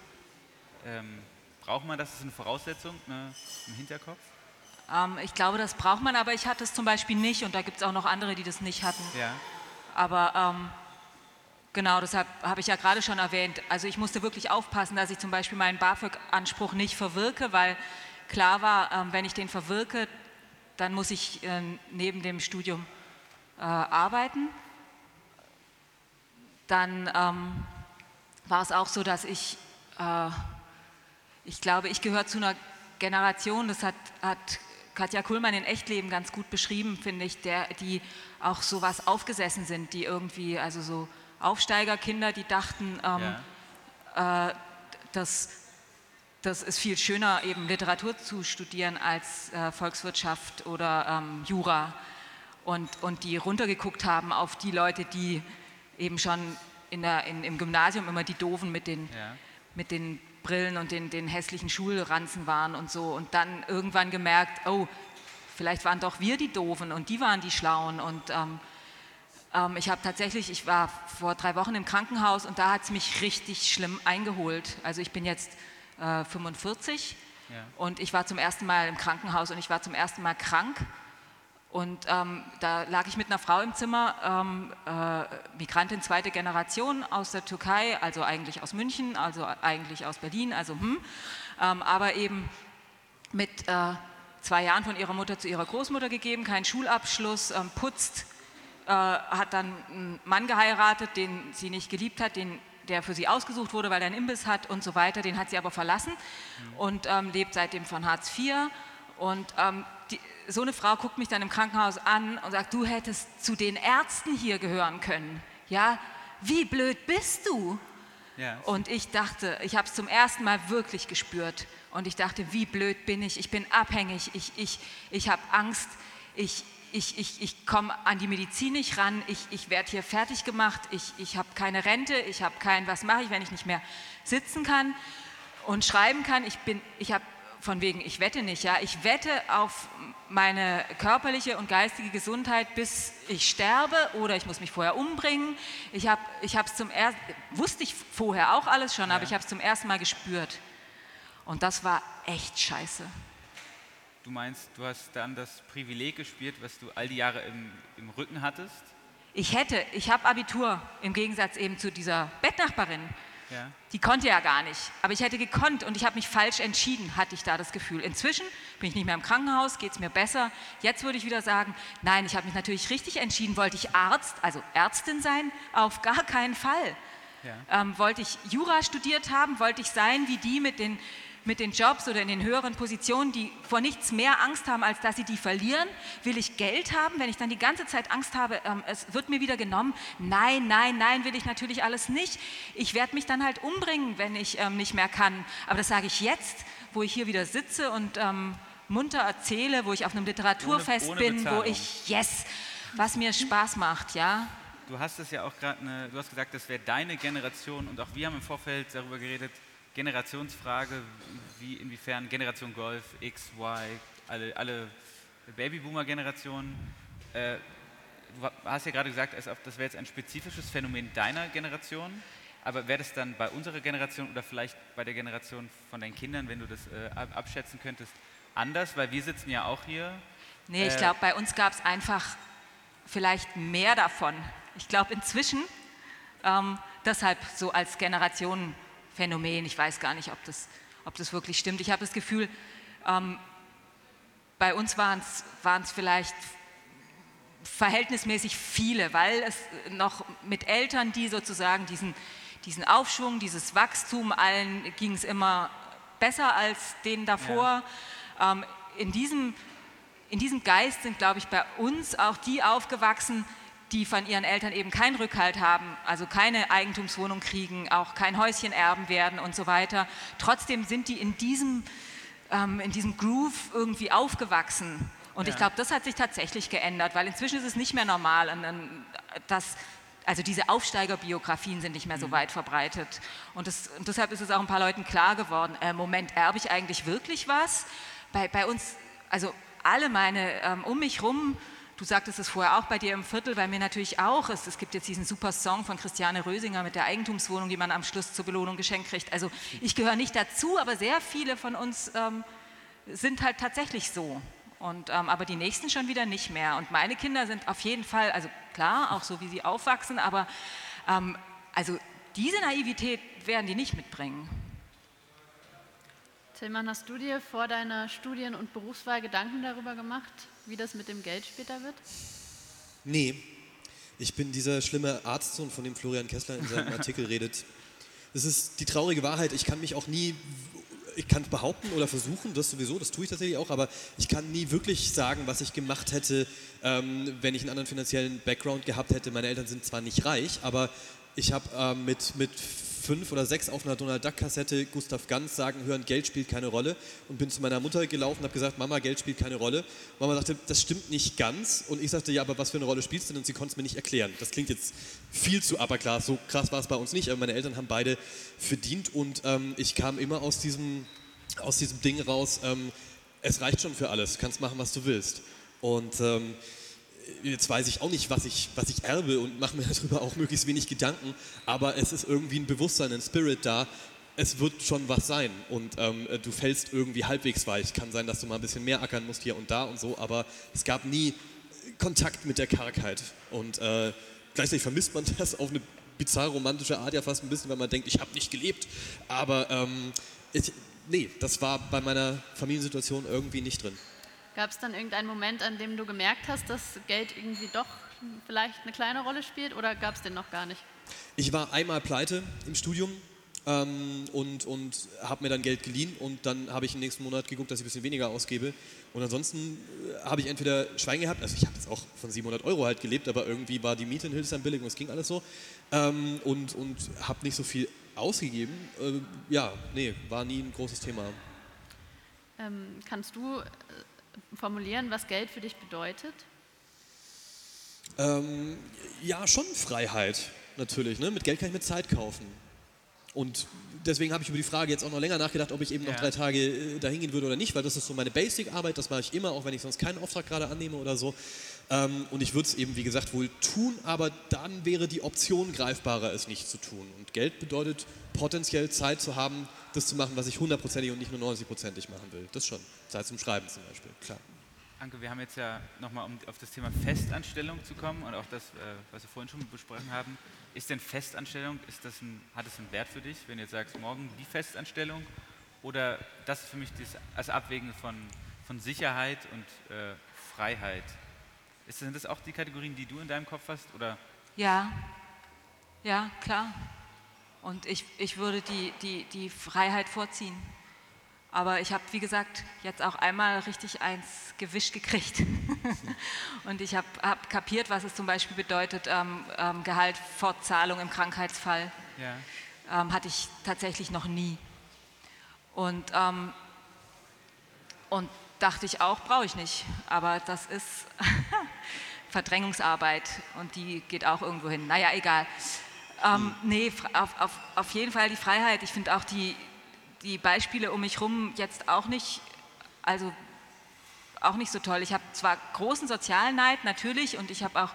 [0.86, 1.18] Ähm,
[1.64, 2.12] braucht man das?
[2.14, 3.32] Ist eine Voraussetzung ne,
[3.66, 4.18] im Hinterkopf?
[4.92, 7.62] Ähm, ich glaube, das braucht man, aber ich hatte es zum Beispiel nicht und da
[7.62, 9.02] gibt es auch noch andere, die das nicht hatten.
[9.18, 9.32] Ja.
[9.94, 10.70] Aber ähm,
[11.72, 15.18] genau, deshalb habe ich ja gerade schon erwähnt, also ich musste wirklich aufpassen, dass ich
[15.18, 17.76] zum Beispiel meinen BAföG-Anspruch nicht verwirke, weil
[18.28, 20.08] klar war, ähm, wenn ich den verwirke,
[20.76, 22.84] dann muss ich äh, neben dem Studium
[23.58, 24.48] äh, arbeiten.
[26.66, 27.64] Dann ähm,
[28.46, 29.56] war es auch so, dass ich,
[29.98, 30.30] äh,
[31.44, 32.54] ich glaube, ich gehöre zu einer
[32.98, 34.38] Generation, das hat, hat
[34.94, 38.00] Katja Kuhlmann in Echtleben ganz gut beschrieben, finde ich, der, die
[38.40, 41.08] auch so was aufgesessen sind, die irgendwie, also so
[41.40, 43.34] Aufsteigerkinder, die dachten, ähm,
[44.16, 44.50] Ja.
[44.50, 44.54] äh,
[45.12, 45.48] das,
[46.42, 51.92] das ist viel schöner, eben Literatur zu studieren als äh, Volkswirtschaft oder ähm, Jura.
[52.64, 55.42] Und, und die runtergeguckt haben auf die Leute, die
[55.98, 56.56] eben schon
[56.90, 59.36] in der, in, im Gymnasium immer die Doofen mit den, Ja.
[59.74, 63.12] mit den Brillen und den, den hässlichen Schulranzen waren und so.
[63.12, 64.86] Und dann irgendwann gemerkt, oh,
[65.56, 67.98] vielleicht waren doch wir die Doofen und die waren die Schlauen.
[67.98, 68.60] Und ähm,
[69.52, 70.88] ähm, ich habe tatsächlich, ich war
[71.18, 74.76] vor drei Wochen im Krankenhaus und da hat es mich richtig schlimm eingeholt.
[74.84, 75.50] Also ich bin jetzt
[76.00, 77.16] äh, 45
[77.48, 77.64] Ja.
[77.76, 80.76] und ich war zum ersten Mal im Krankenhaus und ich war zum ersten Mal krank.
[81.74, 87.02] Und ähm, da lag ich mit einer Frau im Zimmer, ähm, äh, Migrantin zweite Generation
[87.02, 90.98] aus der Türkei, also eigentlich aus München, also eigentlich aus Berlin, also hm,
[91.60, 92.48] ähm, aber eben
[93.32, 93.94] mit äh,
[94.40, 98.24] zwei Jahren von ihrer Mutter zu ihrer Großmutter gegeben, keinen Schulabschluss, ähm, putzt,
[98.86, 103.26] äh, hat dann einen Mann geheiratet, den sie nicht geliebt hat, den, der für sie
[103.26, 105.22] ausgesucht wurde, weil er einen Imbiss hat und so weiter.
[105.22, 106.12] Den hat sie aber verlassen
[106.78, 108.54] und ähm, lebt seitdem von Hartz IV.
[109.16, 109.84] Und ähm,
[110.14, 113.56] die, so eine Frau guckt mich dann im Krankenhaus an und sagt, du hättest zu
[113.56, 115.42] den Ärzten hier gehören können.
[115.68, 115.98] Ja,
[116.40, 117.78] wie blöd bist du?
[118.36, 118.58] Ja.
[118.64, 121.66] Und ich dachte, ich habe es zum ersten Mal wirklich gespürt.
[121.92, 123.38] Und ich dachte, wie blöd bin ich?
[123.38, 124.30] Ich bin abhängig.
[124.34, 125.88] Ich, ich, ich habe Angst.
[126.34, 129.22] Ich, ich, ich, ich komme an die Medizin nicht ran.
[129.28, 130.80] Ich, ich werde hier fertig gemacht.
[130.90, 132.14] Ich, ich habe keine Rente.
[132.14, 133.80] Ich habe kein, was mache ich, wenn ich nicht mehr
[134.24, 134.94] sitzen kann
[135.66, 136.44] und schreiben kann.
[136.44, 137.24] Ich bin, ich habe
[137.64, 138.76] von wegen, ich wette nicht, ja.
[138.82, 139.88] Ich wette auf
[140.28, 145.56] meine körperliche und geistige Gesundheit, bis ich sterbe oder ich muss mich vorher umbringen.
[145.90, 147.18] Ich habe ich es zum ersten,
[147.52, 150.58] wusste ich vorher auch alles schon, aber ich habe es zum ersten Mal gespürt.
[151.46, 153.04] Und das war echt scheiße.
[154.24, 158.10] Du meinst, du hast dann das Privileg gespürt, was du all die Jahre im, im
[158.10, 158.82] Rücken hattest?
[159.32, 163.00] Ich hätte, ich habe Abitur, im Gegensatz eben zu dieser Bettnachbarin.
[163.54, 163.70] Ja.
[163.92, 164.80] Die konnte ja gar nicht.
[165.02, 168.00] Aber ich hätte gekonnt und ich habe mich falsch entschieden, hatte ich da das Gefühl.
[168.00, 168.44] Inzwischen
[168.80, 170.50] bin ich nicht mehr im Krankenhaus, geht es mir besser.
[170.82, 173.56] Jetzt würde ich wieder sagen, nein, ich habe mich natürlich richtig entschieden.
[173.56, 175.52] Wollte ich Arzt, also Ärztin sein?
[175.72, 176.96] Auf gar keinen Fall.
[177.44, 177.80] Ja.
[177.82, 179.60] Ähm, wollte ich Jura studiert haben?
[179.60, 180.98] Wollte ich sein wie die mit den,
[181.44, 185.00] mit den Jobs oder in den höheren Positionen, die vor nichts mehr Angst haben, als
[185.00, 185.88] dass sie die verlieren?
[186.22, 189.28] Will ich Geld haben, wenn ich dann die ganze Zeit Angst habe, ähm, es wird
[189.28, 189.94] mir wieder genommen?
[190.18, 192.38] Nein, nein, nein, will ich natürlich alles nicht.
[192.74, 195.44] Ich werde mich dann halt umbringen, wenn ich ähm, nicht mehr kann.
[195.66, 198.54] Aber das sage ich jetzt, wo ich hier wieder sitze und ähm,
[198.88, 202.44] munter erzähle, wo ich auf einem Literaturfest ohne bin, wo ich, yes,
[202.96, 204.46] was mir Spaß macht, ja.
[204.88, 207.98] Du hast es ja auch gerade, ne, du hast gesagt, das wäre deine Generation und
[208.00, 209.50] auch wir haben im Vorfeld darüber geredet,
[209.94, 211.00] Generationsfrage,
[211.60, 213.78] wie inwiefern Generation Golf, X, Y,
[214.28, 214.90] alle, alle
[215.56, 216.74] Babyboomer-Generationen.
[217.32, 217.56] Äh,
[218.40, 222.22] du hast ja gerade gesagt, das wäre jetzt ein spezifisches Phänomen deiner Generation.
[222.64, 226.48] Aber wäre das dann bei unserer Generation oder vielleicht bei der Generation von deinen Kindern,
[226.48, 228.10] wenn du das äh, ab- abschätzen könntest,
[228.54, 228.96] anders?
[228.96, 230.12] Weil wir sitzen ja auch hier.
[230.68, 232.24] Nee, ich Äh, glaube, bei uns gab es einfach
[233.06, 234.34] vielleicht mehr davon.
[234.76, 235.62] Ich glaube inzwischen,
[236.42, 237.98] ähm, deshalb so als
[239.14, 240.68] Generationenphänomen, ich weiß gar nicht, ob das,
[241.04, 241.80] ob das wirklich stimmt.
[241.80, 242.48] Ich habe das Gefühl,
[243.06, 243.38] ähm,
[244.58, 246.34] bei uns waren es vielleicht
[247.62, 249.56] verhältnismäßig viele, weil es
[249.90, 252.14] noch mit Eltern, die sozusagen diesen,
[252.64, 255.70] diesen Aufschwung, dieses Wachstum, allen ging es immer
[256.20, 257.82] besser als denen davor.
[258.40, 258.64] Ähm,
[258.96, 259.54] in, diesem,
[260.30, 263.44] in diesem Geist sind, glaube ich, bei uns auch die aufgewachsen,
[263.92, 268.72] die von ihren Eltern eben keinen Rückhalt haben, also keine Eigentumswohnung kriegen, auch kein Häuschen
[268.72, 270.08] erben werden und so weiter.
[270.38, 271.84] Trotzdem sind die in diesem,
[272.50, 275.08] ähm, in diesem Groove irgendwie aufgewachsen.
[275.34, 275.58] Und ich Ja.
[275.58, 278.56] glaube, das hat sich tatsächlich geändert, weil inzwischen ist es nicht mehr normal,
[279.48, 279.76] dass,
[280.26, 283.20] also diese Aufsteigerbiografien sind nicht mehr so weit verbreitet.
[283.54, 286.58] Und, das, und deshalb ist es auch ein paar Leuten klar geworden, äh, Moment, erbe
[286.58, 287.84] ich eigentlich wirklich was?
[288.32, 288.94] Bei, bei uns,
[289.28, 291.56] also alle meine ähm, um mich rum,
[291.96, 294.48] du sagtest es vorher auch bei dir im Viertel, bei mir natürlich auch.
[294.48, 297.90] Es, es gibt jetzt diesen super Song von Christiane Rösinger mit der Eigentumswohnung, die man
[297.90, 299.32] am Schluss zur Belohnung geschenkt kriegt.
[299.32, 302.44] Also ich gehöre nicht dazu, aber sehr viele von uns ähm,
[303.06, 304.40] sind halt tatsächlich so.
[304.78, 306.76] Und, ähm, aber die nächsten schon wieder nicht mehr.
[306.76, 310.46] Und meine Kinder sind auf jeden Fall, also klar, auch so wie sie aufwachsen, aber
[311.08, 311.38] ähm,
[311.74, 311.98] also
[312.36, 314.48] diese Naivität werden die nicht mitbringen.
[316.58, 320.32] Tillmann, hast du dir vor deiner Studien- und Berufswahl Gedanken darüber gemacht,
[320.66, 321.94] wie das mit dem Geld später wird?
[323.02, 323.34] Nee,
[324.20, 327.64] ich bin dieser schlimme Arztsohn, von dem Florian Kessler in seinem Artikel redet.
[328.34, 329.52] Das ist die traurige Wahrheit.
[329.52, 330.36] Ich kann mich auch nie,
[331.16, 334.28] ich kann es behaupten oder versuchen, das sowieso, das tue ich tatsächlich auch, aber ich
[334.28, 336.46] kann nie wirklich sagen, was ich gemacht hätte,
[336.84, 339.32] ähm, wenn ich einen anderen finanziellen Background gehabt hätte.
[339.32, 340.88] Meine Eltern sind zwar nicht reich, aber
[341.34, 342.50] ich habe ähm, mit, mit
[343.04, 346.68] fünf oder sechs auf einer Donald Duck Kassette Gustav Ganz sagen hören, Geld spielt keine
[346.68, 346.96] Rolle
[347.28, 349.84] und bin zu meiner Mutter gelaufen und habe gesagt, Mama, Geld spielt keine Rolle.
[350.18, 353.02] Mama sagte, das stimmt nicht ganz und ich sagte, ja, aber was für eine Rolle
[353.02, 353.40] spielst du denn?
[353.40, 354.32] Und sie konnte es mir nicht erklären.
[354.40, 354.94] Das klingt jetzt
[355.30, 357.86] viel zu upper class, so krass war es bei uns nicht, aber meine Eltern haben
[357.86, 358.16] beide
[358.56, 361.04] verdient und ähm, ich kam immer aus diesem,
[361.58, 362.90] aus diesem Ding raus, ähm,
[363.42, 365.42] es reicht schon für alles, kannst machen, was du willst.
[365.82, 366.54] Und ähm,
[367.42, 370.36] jetzt weiß ich auch nicht, was ich, was ich erbe und mache mir darüber auch
[370.36, 371.34] möglichst wenig Gedanken,
[371.66, 373.86] aber es ist irgendwie ein Bewusstsein, ein Spirit da.
[374.36, 377.92] Es wird schon was sein und ähm, du fällst irgendwie halbwegs weich.
[377.92, 380.18] Kann sein, dass du mal ein bisschen mehr ackern musst hier und da und so,
[380.18, 380.44] aber
[380.74, 381.34] es gab nie
[381.98, 383.22] Kontakt mit der Kargheit.
[383.52, 384.12] Und äh,
[384.54, 385.80] gleichzeitig vermisst man das auf eine
[386.18, 388.88] bizarre romantische Art ja fast ein bisschen, weil man denkt, ich habe nicht gelebt.
[389.28, 390.12] Aber ähm,
[390.52, 390.72] ich,
[391.08, 393.96] nee, das war bei meiner Familiensituation irgendwie nicht drin.
[394.54, 397.86] Gab es dann irgendeinen Moment, an dem du gemerkt hast, dass Geld irgendwie doch
[398.46, 400.80] vielleicht eine kleine Rolle spielt oder gab es den noch gar nicht?
[401.36, 403.10] Ich war einmal pleite im Studium
[403.66, 407.48] ähm, und, und habe mir dann Geld geliehen und dann habe ich im nächsten Monat
[407.48, 408.72] geguckt, dass ich ein bisschen weniger ausgebe.
[409.12, 409.78] Und ansonsten
[410.22, 413.00] äh, habe ich entweder Schwein gehabt, also ich habe jetzt auch von 700 Euro halt
[413.00, 415.42] gelebt, aber irgendwie war die Miete in Hildesheim billig und es ging alles so
[415.90, 418.72] ähm, und, und habe nicht so viel ausgegeben.
[419.00, 419.14] Äh,
[419.52, 421.24] ja, nee, war nie ein großes Thema.
[422.58, 423.64] Ähm, kannst du äh,
[424.58, 426.34] formulieren, was Geld für dich bedeutet?
[428.18, 428.78] Ähm,
[429.22, 431.18] ja, schon Freiheit, natürlich.
[431.18, 431.30] Ne?
[431.30, 432.46] Mit Geld kann ich mir Zeit kaufen.
[433.32, 433.66] Und
[434.06, 436.12] deswegen habe ich über die Frage jetzt auch noch länger nachgedacht, ob ich eben noch
[436.12, 436.20] Ja.
[436.20, 439.10] drei Tage äh, dahin gehen würde oder nicht, weil das ist so meine Basic-Arbeit, das
[439.10, 441.34] mache ich immer, auch wenn ich sonst keinen Auftrag gerade annehme oder so.
[441.90, 445.72] Ähm, und ich würde es eben, wie gesagt, wohl tun, aber dann wäre die Option
[445.72, 447.06] greifbarer, es nicht zu tun.
[447.18, 451.32] Und Geld bedeutet potenziell Zeit zu haben, das zu machen, was ich hundertprozentig und nicht
[451.32, 452.48] nur 90-prozentig machen will.
[452.52, 452.80] Das schon.
[453.08, 454.38] Zeit zum Schreiben zum Beispiel, klar.
[454.98, 458.44] Anke, wir haben jetzt ja nochmal, um auf das Thema Festanstellung zu kommen und auch
[458.50, 460.36] das, äh, was wir vorhin schon besprochen haben.
[460.74, 463.70] Ist denn Festanstellung, ist das ein, hat es einen Wert für dich, wenn du jetzt
[463.70, 465.24] sagst, morgen die Festanstellung?
[465.82, 468.16] Oder das ist für mich das, das Abwägen von,
[468.66, 470.14] von Sicherheit und äh,
[470.56, 471.04] Freiheit?
[471.86, 473.86] Ist, sind das auch die Kategorien, die du in deinem Kopf hast?
[473.94, 474.16] Oder
[474.56, 474.90] Ja,
[476.02, 476.72] ja, klar.
[477.64, 480.54] Und ich, ich würde die, die, die Freiheit vorziehen.
[481.50, 485.40] Aber ich habe, wie gesagt, jetzt auch einmal richtig eins gewischt gekriegt.
[486.64, 491.00] Und ich habe hab kapiert, was es zum Beispiel bedeutet, ähm, ähm, Gehalt vor Zahlung
[491.00, 491.90] im Krankheitsfall.
[492.18, 492.36] ja,
[492.92, 494.58] Ähm, hatte ich tatsächlich noch nie.
[495.74, 496.52] Und, ähm,
[498.10, 499.86] und dachte ich auch, brauche ich nicht.
[500.06, 501.06] Aber das ist
[502.28, 504.86] Verdrängungsarbeit und die geht auch irgendwo hin.
[504.86, 505.46] Naja, egal.
[506.22, 508.82] Ähm, nee, auf, auf, auf jeden Fall die Freiheit.
[508.82, 509.56] Ich finde auch die,
[510.22, 512.40] die Beispiele um mich herum jetzt auch nicht,
[513.02, 513.32] also
[514.40, 515.02] auch nicht so toll.
[515.02, 517.90] Ich habe zwar großen Sozialneid natürlich und ich habe auch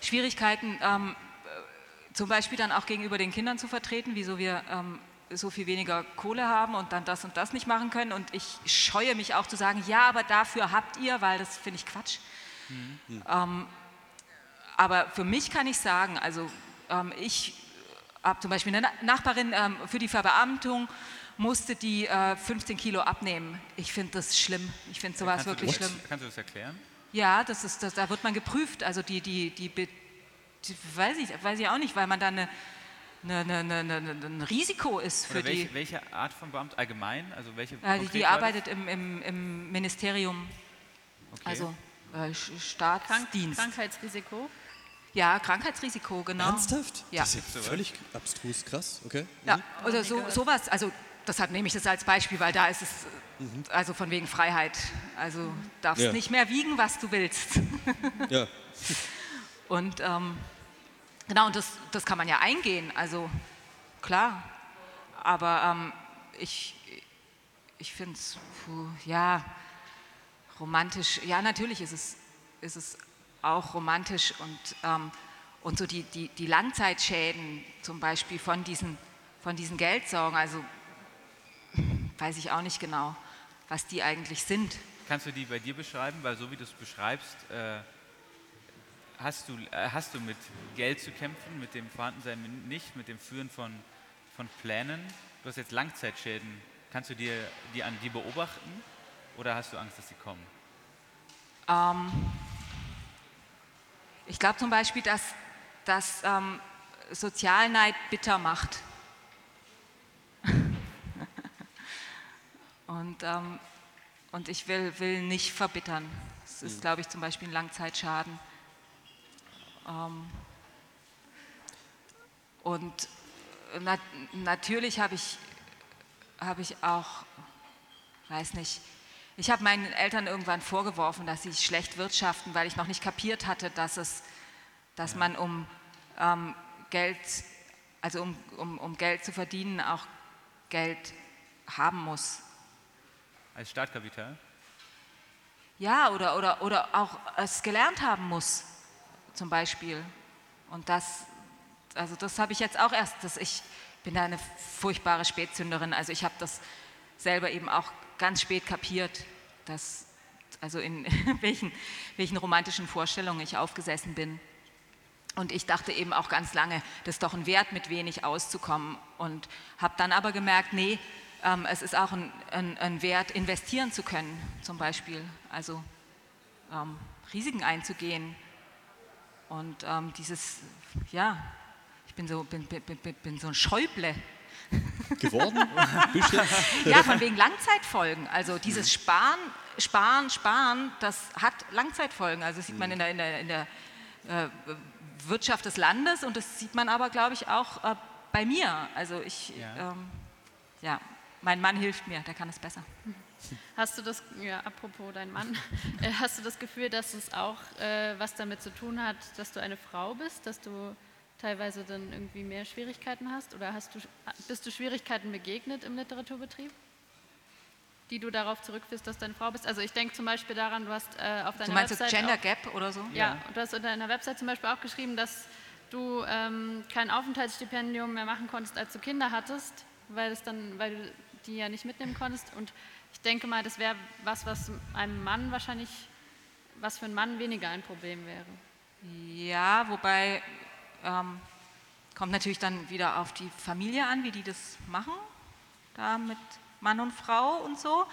[0.00, 4.98] Schwierigkeiten, ähm, äh, zum Beispiel dann auch gegenüber den Kindern zu vertreten, wieso wir ähm,
[5.30, 8.12] so viel weniger Kohle haben und dann das und das nicht machen können.
[8.12, 11.80] Und ich scheue mich auch zu sagen, ja, aber dafür habt ihr, weil das finde
[11.80, 12.18] ich Quatsch.
[13.28, 13.66] Ähm,
[14.76, 16.50] aber für mich kann ich sagen, also
[17.18, 17.54] ich
[18.22, 20.88] habe zum Beispiel eine Na- Nachbarin ähm, für die Verbeamtung
[21.38, 23.60] musste die äh, 15 Kilo abnehmen.
[23.76, 24.72] Ich finde das schlimm.
[24.90, 26.00] Ich finde sowas kannst, du wirklich das, schlimm.
[26.08, 26.78] kannst du das erklären?
[27.12, 28.82] Ja, das ist, das, da wird man geprüft.
[28.82, 29.88] Also die, die, die, die
[30.94, 32.48] weiß, ich, weiß ich auch nicht, weil man dann eine,
[33.28, 35.74] eine, eine, eine, ein Risiko ist für Oder welche, die.
[35.74, 37.30] welche Art von Beamt allgemein?
[37.34, 40.48] Also welche Äh, die, arbeitet im, im, im Ministerium,
[41.32, 41.42] Okay.
[41.44, 41.74] also
[42.14, 43.58] äh, Sch- Krank Staatsdienst.
[43.60, 44.48] Krankheitsrisiko?
[45.16, 46.44] Ja, Krankheitsrisiko, genau.
[46.44, 47.04] Ernsthaft?
[47.10, 47.22] Ja.
[47.22, 49.26] Das ist ja völlig abstrus krass, okay.
[49.46, 50.92] Ja, oder so, sowas, also
[51.26, 52.88] deshalb nehme ich das als Beispiel, weil da ist es,
[53.40, 54.76] äh, also von wegen Freiheit.
[55.16, 55.50] Also
[55.80, 56.12] darfst Ja.
[56.12, 57.60] nicht mehr wiegen, was du willst.
[58.28, 58.46] Ja.
[59.68, 60.36] Und ähm,
[61.28, 63.30] genau, und das, das kann man ja eingehen, also
[64.02, 64.42] klar.
[65.22, 65.92] Aber ähm,
[66.38, 66.74] ich,
[67.78, 68.36] ich finde es,
[69.06, 69.42] ja,
[70.60, 72.16] romantisch, ja, natürlich ist es,
[72.60, 72.98] ist es
[73.42, 75.10] auch romantisch und, ähm,
[75.62, 78.98] und so die, die, die Langzeitschäden zum Beispiel von diesen,
[79.42, 80.64] von diesen Geldsorgen, also
[82.18, 83.14] weiß ich auch nicht genau,
[83.68, 84.76] was die eigentlich sind.
[85.08, 86.18] kannst du die bei dir beschreiben?
[86.22, 87.78] Weil so wie du es beschreibst, äh,
[89.18, 90.36] hast, du, äh, hast du mit
[90.76, 93.72] Geld zu kämpfen, mit dem Vorhandensein nicht, mit dem Führen von,
[94.36, 95.00] von Plänen.
[95.42, 96.60] Du hast jetzt Langzeitschäden.
[96.92, 97.32] Kannst du dir
[97.74, 98.82] die an die beobachten
[99.36, 100.42] oder hast du Angst, dass sie kommen?
[101.68, 102.10] Ähm,
[104.26, 105.22] ich glaube zum Beispiel, dass,
[105.84, 106.60] dass ähm,
[107.10, 108.80] Sozialneid bitter macht.
[112.86, 113.58] und, ähm,
[114.32, 116.08] und ich will, will nicht verbittern.
[116.42, 118.38] Das ist, glaube ich, zum Beispiel ein Langzeitschaden.
[119.88, 120.28] Ähm,
[122.62, 123.08] und
[123.80, 124.00] nat
[124.32, 125.38] natürlich habe ich,
[126.40, 127.24] hab ich auch,
[128.28, 128.80] weiß nicht,
[129.36, 133.46] ich habe meinen Eltern irgendwann vorgeworfen, dass sie schlecht wirtschaften, weil ich noch nicht kapiert
[133.46, 134.22] hatte, dass, es,
[134.94, 135.66] dass man um
[136.18, 136.54] ähm,
[136.90, 137.18] Geld,
[138.00, 140.06] also um, um, um Geld zu verdienen, auch
[140.70, 141.12] Geld
[141.66, 142.40] haben muss.
[143.54, 144.38] Als Startkapital?
[145.78, 148.64] Ja, oder, oder, oder auch es gelernt haben muss,
[149.34, 150.02] zum Beispiel.
[150.70, 151.24] Und das,
[151.94, 153.62] also das habe ich jetzt auch erst, dass ich
[154.02, 154.38] bin da eine
[154.78, 155.92] furchtbare Spätzünderin.
[155.92, 156.60] Also ich habe das
[157.18, 159.24] selber eben auch ganz spät kapiert,
[159.64, 160.06] dass,
[160.60, 161.06] also in
[161.40, 161.72] welchen,
[162.16, 164.40] welchen romantischen Vorstellungen ich aufgesessen bin.
[165.34, 168.96] Und ich dachte eben auch ganz lange, das ist doch ein Wert, mit wenig auszukommen.
[169.18, 170.98] Und habe dann aber gemerkt, nee,
[171.44, 175.22] ähm, es ist auch ein, ein, ein, Wert, investieren zu können, zum Beispiel.
[175.50, 175.84] Also
[176.72, 176.98] ähm,
[177.34, 178.34] Risiken einzugehen.
[179.50, 180.60] Und ähm, dieses,
[181.12, 181.36] ja,
[182.06, 184.14] ich bin so, bin, bin, bin, bin so ein Schäuble
[185.20, 185.56] geworden?
[186.84, 188.26] ja, von wegen Langzeitfolgen.
[188.28, 189.38] Also dieses Sparen,
[189.78, 192.42] Sparen, Sparen, das hat Langzeitfolgen.
[192.42, 193.66] Also das sieht man in der, in der, in der
[194.28, 194.48] äh,
[195.26, 197.94] Wirtschaft des Landes und das sieht man aber, glaube ich, auch äh,
[198.32, 198.88] bei mir.
[198.94, 199.92] Also ich, ja.
[199.92, 200.10] Ähm,
[200.82, 201.00] ja,
[201.42, 202.82] mein Mann hilft mir, der kann es besser.
[203.76, 205.56] Hast du das, ja, apropos dein Mann,
[206.02, 209.52] äh, hast du das Gefühl, dass es auch äh, was damit zu tun hat, dass
[209.52, 210.96] du eine Frau bist, dass du
[211.38, 213.54] teilweise dann irgendwie mehr Schwierigkeiten hast?
[213.54, 213.98] Oder hast du,
[214.48, 216.70] bist du Schwierigkeiten begegnet im Literaturbetrieb?
[218.10, 219.66] Die du darauf zurückführst, dass du eine Frau bist?
[219.66, 222.10] Also ich denke zum Beispiel daran, du hast äh, auf deiner du meinst Website.
[222.10, 223.00] Gender auch, Gap oder so?
[223.12, 225.46] Ja, ja, du hast unter deiner Website zum Beispiel auch geschrieben, dass
[225.90, 230.96] du ähm, kein Aufenthaltsstipendium mehr machen konntest, als du Kinder hattest, weil, es dann, weil
[230.96, 231.12] du
[231.46, 232.52] die ja nicht mitnehmen konntest.
[232.56, 232.72] Und
[233.12, 235.90] ich denke mal, das wäre was, was einem Mann wahrscheinlich,
[236.80, 238.46] was für einen Mann weniger ein Problem wäre.
[239.34, 240.42] Ja, wobei
[241.06, 241.40] ähm,
[242.14, 245.12] kommt natürlich dann wieder auf die Familie an, wie die das machen,
[245.94, 246.38] da mit
[246.80, 248.06] Mann und Frau und so.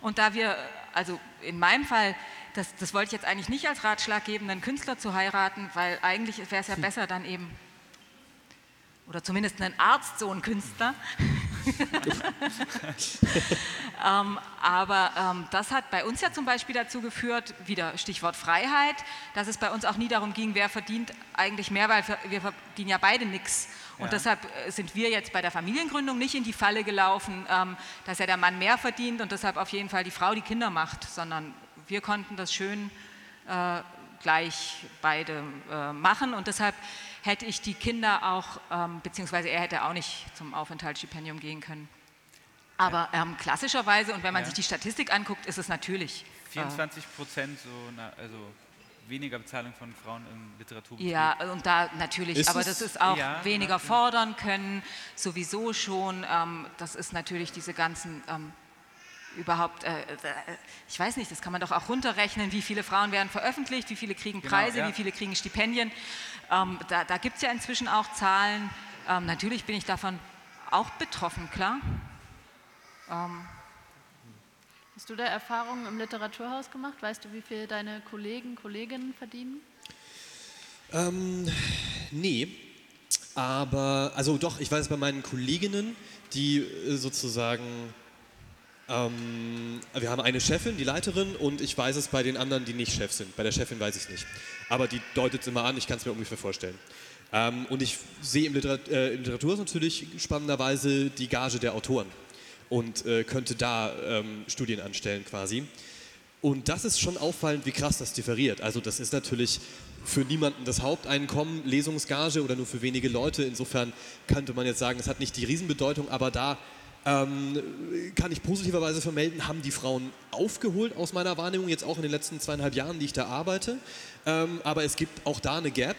[0.00, 0.56] Und da wir,
[0.94, 2.14] also in meinem Fall,
[2.54, 5.98] das, das wollte ich jetzt eigentlich nicht als Ratschlag geben, einen Künstler zu heiraten, weil
[6.02, 6.82] eigentlich wäre es ja hm.
[6.82, 7.50] besser dann eben,
[9.08, 10.94] oder zumindest einen Arzt, so ein Künstler,
[14.04, 18.96] ähm, aber ähm, das hat bei uns ja zum Beispiel dazu geführt, wieder Stichwort Freiheit,
[19.34, 22.90] dass es bei uns auch nie darum ging, wer verdient eigentlich mehr, weil wir verdienen
[22.90, 23.68] ja beide nichts.
[23.98, 24.10] Und ja.
[24.10, 28.18] deshalb äh, sind wir jetzt bei der Familiengründung nicht in die Falle gelaufen, ähm, dass
[28.18, 31.04] ja der Mann mehr verdient und deshalb auf jeden Fall die Frau die Kinder macht,
[31.04, 31.54] sondern
[31.86, 32.90] wir konnten das schön
[33.48, 33.80] äh,
[34.22, 36.74] gleich beide äh, machen und deshalb
[37.28, 41.88] hätte ich die Kinder auch, ähm, beziehungsweise er hätte auch nicht zum Aufenthaltsstipendium gehen können.
[42.78, 44.46] Aber ähm, klassischerweise, und wenn man ja.
[44.46, 46.24] sich die Statistik anguckt, ist es natürlich.
[46.50, 48.36] 24 äh, Prozent, so, na, also
[49.08, 51.10] weniger Bezahlung von Frauen im Literaturbetrieb.
[51.10, 53.78] Ja, und da natürlich, ist aber das ist auch ja, weniger ja.
[53.78, 54.82] fordern können,
[55.14, 56.24] sowieso schon.
[56.30, 58.52] Ähm, das ist natürlich diese ganzen ähm,
[59.36, 60.16] überhaupt, äh, äh,
[60.88, 63.96] ich weiß nicht, das kann man doch auch runterrechnen, wie viele Frauen werden veröffentlicht, wie
[63.96, 64.90] viele kriegen genau, Preise, genau, ja.
[64.90, 65.90] wie viele kriegen Stipendien.
[66.50, 68.70] Ähm, da da gibt es ja inzwischen auch Zahlen.
[69.08, 70.18] Ähm, natürlich bin ich davon
[70.70, 71.78] auch betroffen, klar.
[73.10, 73.46] Ähm.
[74.94, 77.00] Hast du da Erfahrungen im Literaturhaus gemacht?
[77.00, 79.60] Weißt du, wie viel deine Kollegen, Kolleginnen verdienen?
[80.92, 81.48] Ähm,
[82.10, 82.48] nee,
[83.34, 85.94] aber, also doch, ich weiß bei meinen Kolleginnen,
[86.32, 87.94] die äh, sozusagen
[88.88, 92.72] ähm, wir haben eine Chefin, die Leiterin, und ich weiß es bei den anderen, die
[92.72, 93.36] nicht Chef sind.
[93.36, 94.26] Bei der Chefin weiß ich es nicht.
[94.68, 96.78] Aber die deutet es immer an, ich kann es mir ungefähr vorstellen.
[97.32, 102.06] Ähm, und ich sehe im, Literat äh, im Literaturhaus natürlich spannenderweise die Gage der Autoren
[102.70, 105.64] und äh, könnte da ähm, Studien anstellen quasi.
[106.40, 108.60] Und das ist schon auffallend, wie krass das differiert.
[108.60, 109.60] Also das ist natürlich
[110.04, 113.42] für niemanden das Haupteinkommen, Lesungsgage oder nur für wenige Leute.
[113.42, 113.92] Insofern
[114.28, 116.56] könnte man jetzt sagen, es hat nicht die Riesenbedeutung, aber da
[117.08, 117.62] ähm,
[118.16, 122.10] kann ich positiverweise vermelden, haben die Frauen aufgeholt aus meiner Wahrnehmung, jetzt auch in den
[122.10, 123.78] letzten zweieinhalb Jahren, die ich da arbeite.
[124.26, 125.96] Ähm, aber es gibt auch da eine Gap.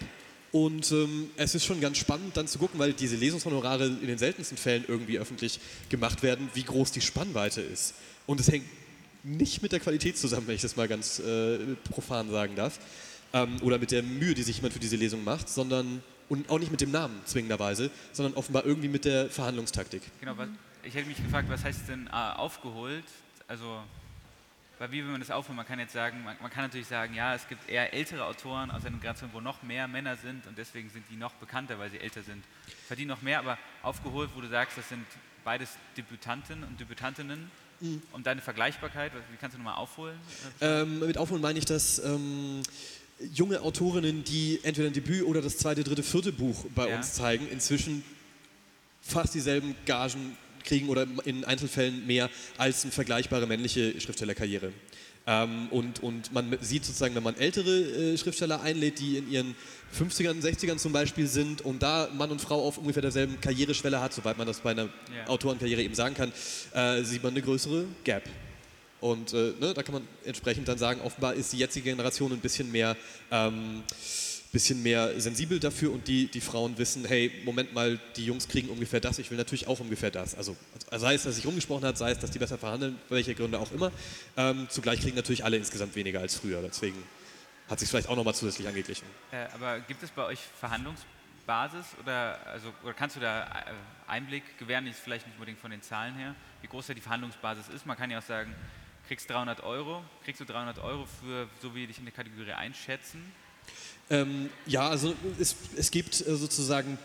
[0.52, 4.18] Und ähm, es ist schon ganz spannend dann zu gucken, weil diese Lesungshonorare in den
[4.18, 7.94] seltensten Fällen irgendwie öffentlich gemacht werden, wie groß die Spannweite ist.
[8.26, 8.66] Und es hängt
[9.24, 11.58] nicht mit der Qualität zusammen, wenn ich das mal ganz äh,
[11.92, 12.80] profan sagen darf.
[13.34, 16.60] Ähm, oder mit der Mühe, die sich jemand für diese Lesung macht, sondern und auch
[16.60, 20.04] nicht mit dem Namen zwingenderweise, sondern offenbar irgendwie mit der Verhandlungstaktik.
[20.20, 20.50] Genau, was,
[20.84, 23.06] ich hätte mich gefragt, was heißt denn äh, aufgeholt?
[23.48, 23.82] Also,
[24.78, 25.58] weil wie will man das aufholen?
[25.58, 28.72] Man kann jetzt sagen, man, man, kann natürlich sagen, ja, es gibt eher ältere Autoren
[28.72, 31.90] aus einer Generation, wo noch mehr Männer sind und deswegen sind die noch bekannter, weil
[31.90, 32.44] sie älter sind.
[32.88, 35.06] Verdienen noch mehr, aber aufgeholt, wo du sagst, das sind
[35.44, 37.52] beides Debütanten und Debütantinnen.
[37.82, 38.02] Mhm.
[38.12, 40.18] Und deine Vergleichbarkeit, wie kannst du nochmal aufholen?
[40.62, 42.62] Ähm, mit aufholen meine ich, dass ähm,
[43.34, 46.98] junge Autorinnen, die entweder ein Debüt oder das zweite, dritte, vierte Buch bei ja.
[46.98, 48.04] uns zeigen, inzwischen
[49.02, 54.74] fast dieselben Gagen kriegen oder in Einzelfällen mehr als eine vergleichbare männliche Schriftstellerkarriere.
[55.28, 59.56] Ähm, und, und man sieht sozusagen, wenn man ältere äh, Schriftsteller einlädt, die in ihren
[59.96, 64.14] 50ern, 60ern zum Beispiel sind und da Mann und Frau auf ungefähr derselben Karriereschwelle hat,
[64.14, 65.28] soweit man das bei einer yeah.
[65.28, 66.32] Autorenkarriere eben sagen kann,
[66.74, 68.24] äh, sieht man eine größere Gap.
[69.02, 72.40] Und äh, ne, da kann man entsprechend dann sagen, offenbar ist die jetzige Generation ein
[72.40, 72.98] bisschen mehr,
[73.32, 73.84] ähm,
[74.52, 78.70] bisschen mehr sensibel dafür und die, die Frauen wissen, hey, Moment mal, die Jungs kriegen
[78.70, 80.36] ungefähr das, ich will natürlich auch ungefähr das.
[80.36, 80.56] Also
[80.92, 83.72] sei es, dass sich rumgesprochen hat, sei es, dass die besser verhandeln, welche Gründe auch
[83.72, 83.92] immer.
[84.38, 86.62] Ähm, zugleich kriegen natürlich alle insgesamt weniger als früher.
[86.64, 87.04] Deswegen
[87.70, 89.08] hat sich vielleicht auch nochmal zusätzlich angeglichen.
[89.32, 93.74] Äh, aber gibt es bei euch Verhandlungsbasis oder, also, oder kannst du da äh,
[94.08, 97.68] Einblick gewähren, nicht, vielleicht nicht unbedingt von den Zahlen her, wie groß da die Verhandlungsbasis
[97.70, 97.86] ist?
[97.86, 98.56] Man kann ja auch sagen,
[99.08, 103.22] kriegst 300 Euro, kriegst du 300 Euro für, so wie dich in der Kategorie einschätzen?
[104.10, 106.98] Ähm, ja, also es, es gibt äh, sozusagen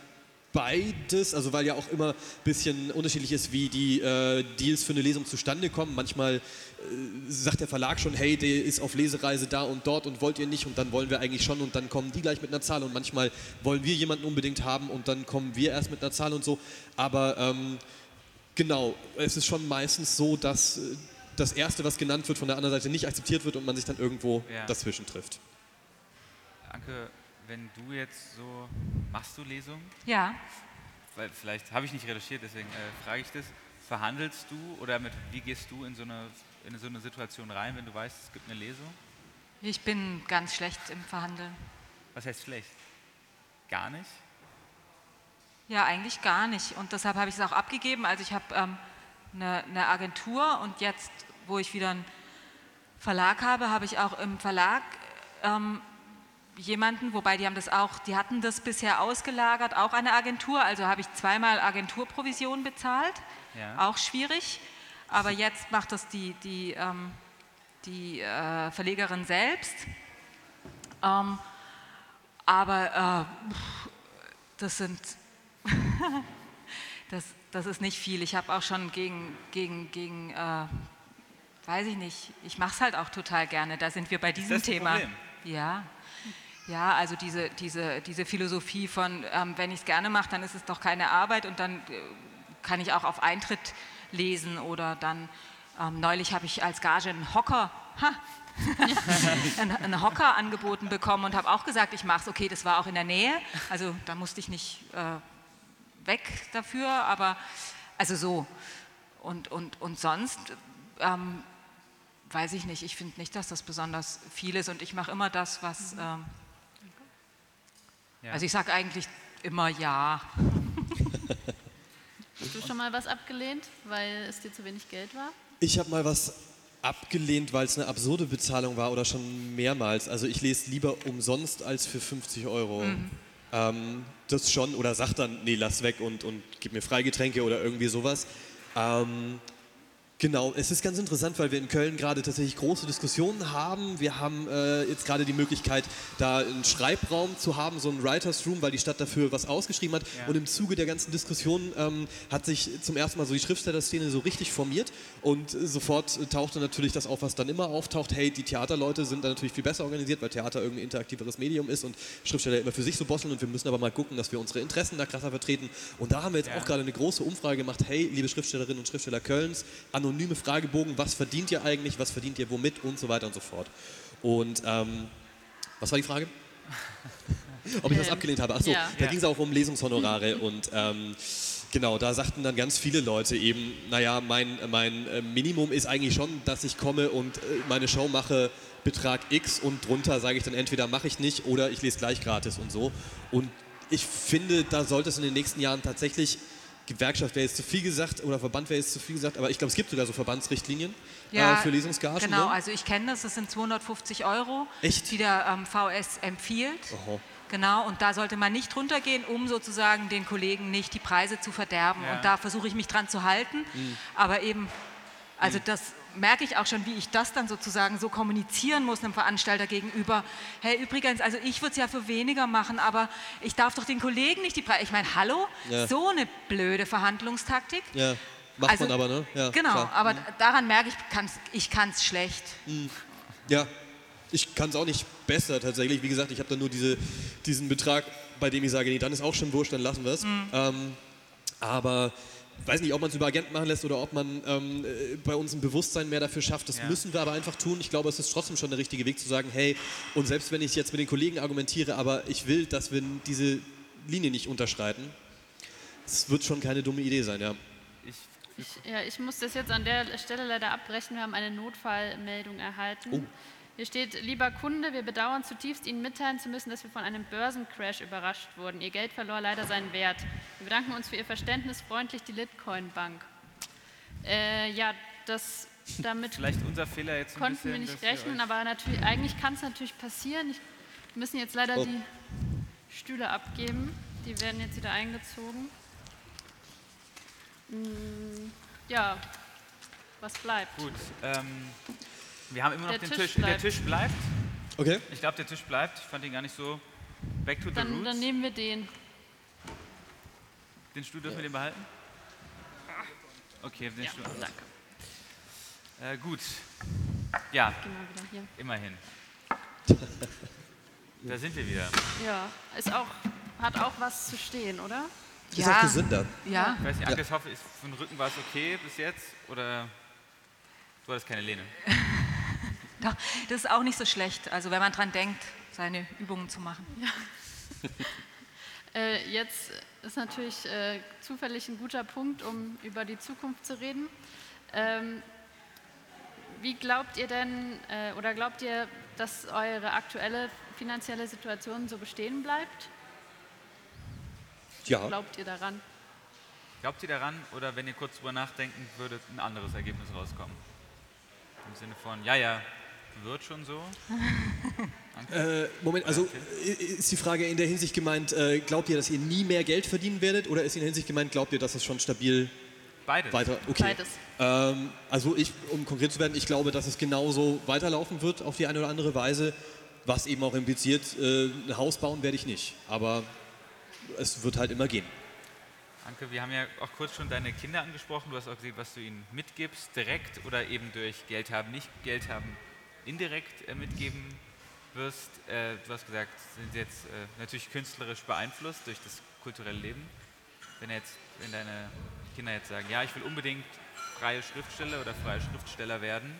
[0.54, 4.92] beides, also weil ja auch immer ein bisschen unterschiedlich ist, wie die äh, Deals für
[4.92, 5.94] eine Lesung zustande kommen.
[5.94, 6.40] Manchmal äh,
[7.28, 10.46] sagt der Verlag schon, hey, der ist auf Lesereise da und dort und wollt ihr
[10.46, 12.82] nicht und dann wollen wir eigentlich schon und dann kommen die gleich mit einer Zahl
[12.82, 13.30] und manchmal
[13.62, 16.58] wollen wir jemanden unbedingt haben und dann kommen wir erst mit einer Zahl und so.
[16.96, 17.78] Aber ähm,
[18.54, 20.80] genau, es ist schon meistens so, dass äh,
[21.36, 23.84] das Erste, was genannt wird, von der anderen Seite nicht akzeptiert wird und man sich
[23.84, 24.64] dann irgendwo ja.
[24.66, 25.40] dazwischen trifft.
[26.74, 27.08] Anke,
[27.46, 28.68] wenn du jetzt so,
[29.12, 29.88] machst du Lesungen?
[30.06, 30.34] Ja.
[31.14, 33.44] Weil vielleicht habe ich nicht recherchiert, deswegen äh, frage ich das.
[33.86, 36.26] Verhandelst du oder mit, wie gehst du in so, eine,
[36.64, 38.92] in so eine Situation rein, wenn du weißt, es gibt eine Lesung?
[39.62, 41.54] Ich bin ganz schlecht im Verhandeln.
[42.14, 42.74] Was heißt schlecht?
[43.70, 44.10] Gar nicht?
[45.68, 46.76] Ja, eigentlich gar nicht.
[46.76, 48.04] Und deshalb habe ich es auch abgegeben.
[48.04, 48.76] Also ich habe ähm,
[49.32, 51.12] eine, eine Agentur und jetzt,
[51.46, 52.04] wo ich wieder einen
[52.98, 54.82] Verlag habe, habe ich auch im Verlag
[55.44, 55.80] ähm,
[56.56, 60.84] jemanden, wobei die haben das auch, die hatten das bisher ausgelagert, auch eine Agentur, also
[60.84, 63.14] habe ich zweimal Agenturprovision bezahlt,
[63.54, 63.88] ja.
[63.88, 64.60] auch schwierig,
[65.08, 67.12] aber jetzt macht das die, die, ähm,
[67.84, 69.74] die äh, Verlegerin selbst.
[71.02, 71.38] Ähm,
[72.46, 73.50] aber äh,
[74.58, 75.00] das sind
[77.10, 78.22] das, das ist nicht viel.
[78.22, 80.66] Ich habe auch schon gegen, gegen, gegen äh,
[81.66, 83.78] weiß ich nicht, ich mache es halt auch total gerne.
[83.78, 84.92] Da sind wir bei diesem ist das Thema.
[84.92, 85.12] Problem?
[85.44, 85.84] Ja.
[86.66, 90.54] Ja, also diese, diese, diese Philosophie von, ähm, wenn ich es gerne mache, dann ist
[90.54, 92.00] es doch keine Arbeit und dann äh,
[92.62, 93.74] kann ich auch auf Eintritt
[94.12, 95.28] lesen oder dann,
[95.78, 98.12] ähm, neulich habe ich als Gage einen Hocker, ha,
[99.82, 102.28] einen, Hocker angeboten bekommen und habe auch gesagt, ich mache es.
[102.28, 103.34] Okay, das war auch in der Nähe,
[103.68, 105.16] also da musste ich nicht äh,
[106.06, 107.36] weg dafür, aber
[107.98, 108.46] also so.
[109.20, 110.38] Und, und, und sonst
[111.00, 111.42] ähm,
[112.30, 115.28] weiß ich nicht, ich finde nicht, dass das besonders viel ist und ich mache immer
[115.28, 115.94] das, was.
[115.98, 116.24] Ähm,
[118.24, 118.32] ja.
[118.32, 119.06] Also ich sage eigentlich
[119.42, 120.20] immer ja.
[122.40, 125.30] Hast du schon mal was abgelehnt, weil es dir zu wenig Geld war?
[125.60, 126.34] Ich habe mal was
[126.82, 130.08] abgelehnt, weil es eine absurde Bezahlung war oder schon mehrmals.
[130.08, 132.84] Also ich lese lieber umsonst als für 50 Euro.
[132.84, 133.10] Mhm
[133.54, 137.62] ähm, das schon oder sagt dann, nee, lass weg und, und gib mir Freigetränke oder
[137.62, 138.26] irgendwie sowas.
[138.74, 139.38] Ähm,
[140.24, 144.00] Genau, es ist ganz interessant, weil wir in Köln gerade tatsächlich große Diskussionen haben.
[144.00, 145.84] Wir haben äh, jetzt gerade die Möglichkeit,
[146.16, 149.96] da einen Schreibraum zu haben, so einen Writers Room, weil die Stadt dafür was ausgeschrieben
[149.96, 150.04] hat.
[150.16, 150.26] Ja.
[150.26, 154.08] Und im Zuge der ganzen Diskussionen ähm, hat sich zum ersten Mal so die Schriftstellerszene
[154.08, 158.14] so richtig formiert und sofort tauchte natürlich das auf, was dann immer auftaucht.
[158.14, 161.68] Hey, die Theaterleute sind da natürlich viel besser organisiert, weil Theater irgendwie ein interaktiveres Medium
[161.68, 164.32] ist und Schriftsteller immer für sich so bosseln und wir müssen aber mal gucken, dass
[164.32, 165.68] wir unsere Interessen da krasser vertreten.
[165.98, 166.56] Und da haben wir jetzt ja.
[166.56, 167.80] auch gerade eine große Umfrage gemacht.
[167.86, 172.38] Hey, liebe Schriftstellerinnen und Schriftsteller Kölns, anonym anonyme Fragebogen, was verdient ihr eigentlich, was verdient
[172.38, 173.66] ihr womit und so weiter und so fort.
[174.22, 175.06] Und ähm,
[175.80, 176.26] was war die Frage?
[177.82, 178.54] Ob ich das ähm, abgelehnt habe.
[178.54, 178.90] Achso, ja.
[178.98, 181.16] da ging es auch um Lesungshonorare und ähm,
[181.72, 186.14] genau, da sagten dann ganz viele Leute eben, naja, mein, mein äh, Minimum ist eigentlich
[186.14, 188.50] schon, dass ich komme und äh, meine Show mache,
[188.84, 192.20] Betrag X und drunter sage ich dann entweder mache ich nicht oder ich lese gleich
[192.20, 192.92] gratis und so.
[193.32, 193.48] Und
[193.90, 196.38] ich finde, da sollte es in den nächsten Jahren tatsächlich
[196.86, 199.58] Gewerkschaft wäre jetzt zu viel gesagt oder Verband wäre jetzt zu viel gesagt, aber ich
[199.58, 200.94] glaube, es gibt sogar so Verbandsrichtlinien
[201.32, 202.18] Ja, äh, für Lesungsgagen.
[202.18, 202.50] Genau, ne?
[202.50, 205.10] also ich kenne das, das sind 250 Euro, Echt?
[205.10, 206.80] die der ähm, VS empfiehlt.
[206.92, 207.18] Aha.
[207.48, 211.52] Genau, und da sollte man nicht runtergehen, um sozusagen den Kollegen nicht die Preise zu
[211.52, 212.02] verderben.
[212.02, 212.16] Ja.
[212.16, 213.58] Und da versuche ich mich dran zu halten.
[213.74, 213.96] Mhm.
[214.14, 214.68] Aber eben,
[215.38, 219.12] also das merke ich auch schon, wie ich das dann sozusagen so kommunizieren muss einem
[219.12, 220.24] Veranstalter gegenüber.
[220.60, 223.08] Hey, übrigens, also ich würde es ja für weniger machen, aber
[223.40, 224.82] ich darf doch den Kollegen nicht die Preise.
[224.82, 225.86] Ich meine, hallo, Ja.
[225.86, 227.82] so eine blöde Verhandlungstaktik.
[227.94, 228.14] Ja,
[228.56, 229.26] macht Also, man aber, ne?
[229.34, 229.92] Ja, genau, klar.
[229.92, 232.44] aber daran merke ich, kann's, ich kann es schlecht.
[233.48, 233.66] Ja,
[234.30, 236.02] ich kann es auch nicht besser tatsächlich.
[236.02, 236.96] Wie gesagt, ich habe dann nur diese,
[237.46, 238.04] diesen Betrag,
[238.40, 240.24] bei dem ich sage, nee, dann ist auch schon wurscht, dann lassen wir es.
[240.24, 240.48] Mhm.
[240.52, 240.96] Ähm,
[241.60, 242.12] aber
[242.66, 245.34] weiß nicht, ob man es über Agenten machen lässt oder ob man ähm, äh, bei
[245.34, 246.68] uns ein Bewusstsein mehr dafür schafft.
[246.68, 246.88] Das Ja.
[246.88, 247.78] müssen wir aber einfach tun.
[247.80, 249.76] Ich glaube, es ist trotzdem schon der richtige Weg zu sagen, hey,
[250.14, 253.58] und selbst wenn ich jetzt mit den Kollegen argumentiere, aber ich will, dass wir diese
[254.08, 255.02] Linie nicht unterschreiten,
[256.06, 257.54] es wird schon keine dumme Idee sein, ja.
[258.04, 258.14] Ich,
[258.56, 261.16] Ich, ja, ich muss das jetzt an der Stelle leider abbrechen.
[261.16, 263.08] Wir haben eine Notfallmeldung erhalten.
[263.12, 263.20] Oh.
[263.76, 267.24] Hier steht, lieber Kunde, wir bedauern zutiefst, Ihnen mitteilen zu müssen, dass wir von einem
[267.24, 268.80] Börsencrash überrascht wurden.
[268.80, 270.18] Ihr Geld verlor leider seinen Wert.
[270.60, 271.80] Wir bedanken uns für Ihr Verständnis.
[271.80, 273.20] Freundlich die Litcoin Bank.
[274.24, 274.94] Äh, ja,
[275.26, 275.66] das,
[275.98, 279.62] damit vielleicht unser Fehler jetzt konnten bisschen, wir nicht rechnen, aber natürlich, eigentlich kann es
[279.62, 280.50] natürlich passieren.
[280.50, 280.58] Ich,
[281.14, 281.84] wir müssen jetzt leider Oh.
[281.84, 282.00] die
[282.96, 283.92] Stühle abgeben.
[284.24, 285.68] Die werden jetzt wieder eingezogen.
[287.70, 288.50] Mm,
[288.88, 289.18] Ja,
[290.20, 290.76] was bleibt?
[290.78, 291.66] Gut, ähm,
[292.50, 293.44] wir haben immer noch Der den Tisch Tisch.
[293.44, 294.14] Der Tisch bleibt.
[294.76, 295.00] Okay?
[295.12, 295.98] Ich glaube, der Tisch bleibt.
[295.98, 296.80] Ich fand ihn gar nicht so
[297.44, 298.04] back to the Dann, roots.
[298.04, 298.88] dann nehmen wir den.
[300.94, 301.80] den Stuhl dürfen wir den behalten?
[303.62, 304.24] Okay, den Stuhl.
[304.40, 304.52] Danke.
[306.02, 306.40] Äh, gut.
[307.52, 307.72] Ja,
[308.58, 308.96] immerhin.
[311.26, 311.88] Da sind wir wieder.
[312.22, 313.06] Ja, ist auch,
[313.58, 315.06] hat auch was zu stehen, oder?
[315.56, 316.26] Ist auch gesünder.
[316.44, 318.98] Ja, Ich weiß nicht, Anke, ich hoffe, ist- für den Rücken war es okay bis
[318.98, 319.24] jetzt?
[319.48, 319.88] Oder
[321.06, 321.62] du hattest keine Lehne?
[323.48, 324.52] das ist auch nicht so schlecht.
[324.52, 325.42] Also wenn man dran denkt,
[325.72, 326.86] seine Übungen zu machen.
[328.96, 334.08] Äh, jetzt ist natürlich äh, zufällig ein guter Punkt, um über die Zukunft zu reden.
[334.72, 335.20] Ähm,
[336.62, 338.86] wie glaubt ihr denn, äh, oder glaubt ihr,
[339.16, 342.88] dass eure aktuelle finanzielle Situation so bestehen bleibt?
[344.84, 345.06] Ja.
[345.08, 345.80] Glaubt ihr daran?
[346.80, 350.54] Glaubt ihr daran oder wenn ihr kurz drüber nachdenken würdet, ein anderes Ergebnis rauskommen?
[351.68, 352.60] Im Sinne von, ja, ja,
[353.22, 353.80] wird schon so.
[355.30, 356.28] Äh, Moment, also
[356.64, 359.62] äh, ist die Frage in der Hinsicht gemeint, äh, glaubt ihr, dass ihr nie mehr
[359.62, 362.50] Geld verdienen werdet oder ist in der Hinsicht gemeint, glaubt ihr, dass es schon stabil
[363.06, 363.32] Beides.
[363.32, 363.58] weiter?
[363.68, 363.82] Okay.
[363.84, 364.08] Beides.
[364.40, 368.56] Ähm, also ich, um konkret zu werden, ich glaube, dass es genauso weiterlaufen wird auf
[368.56, 369.54] die eine oder andere Weise,
[370.04, 373.22] was eben auch impliziert, äh, ein Haus bauen werde ich nicht, aber
[374.18, 375.04] es wird halt immer gehen.
[376.06, 378.30] Anke, wir haben ja auch kurz schon deine Kinder angesprochen.
[378.30, 381.88] Du hast auch gesehen, was du ihnen mitgibst, direkt oder eben durch Geld haben, nicht
[382.02, 382.56] Geld haben,
[383.06, 384.24] indirekt äh, mitgeben
[384.94, 385.30] wirst.
[385.48, 390.06] Äh, du hast gesagt, sind sie jetzt äh, natürlich künstlerisch beeinflusst durch das kulturelle Leben.
[390.80, 391.90] Wenn, jetzt, wenn deine
[392.36, 393.64] Kinder jetzt sagen, ja, ich will unbedingt
[394.18, 396.38] freie Schriftsteller oder freie Schriftsteller werden,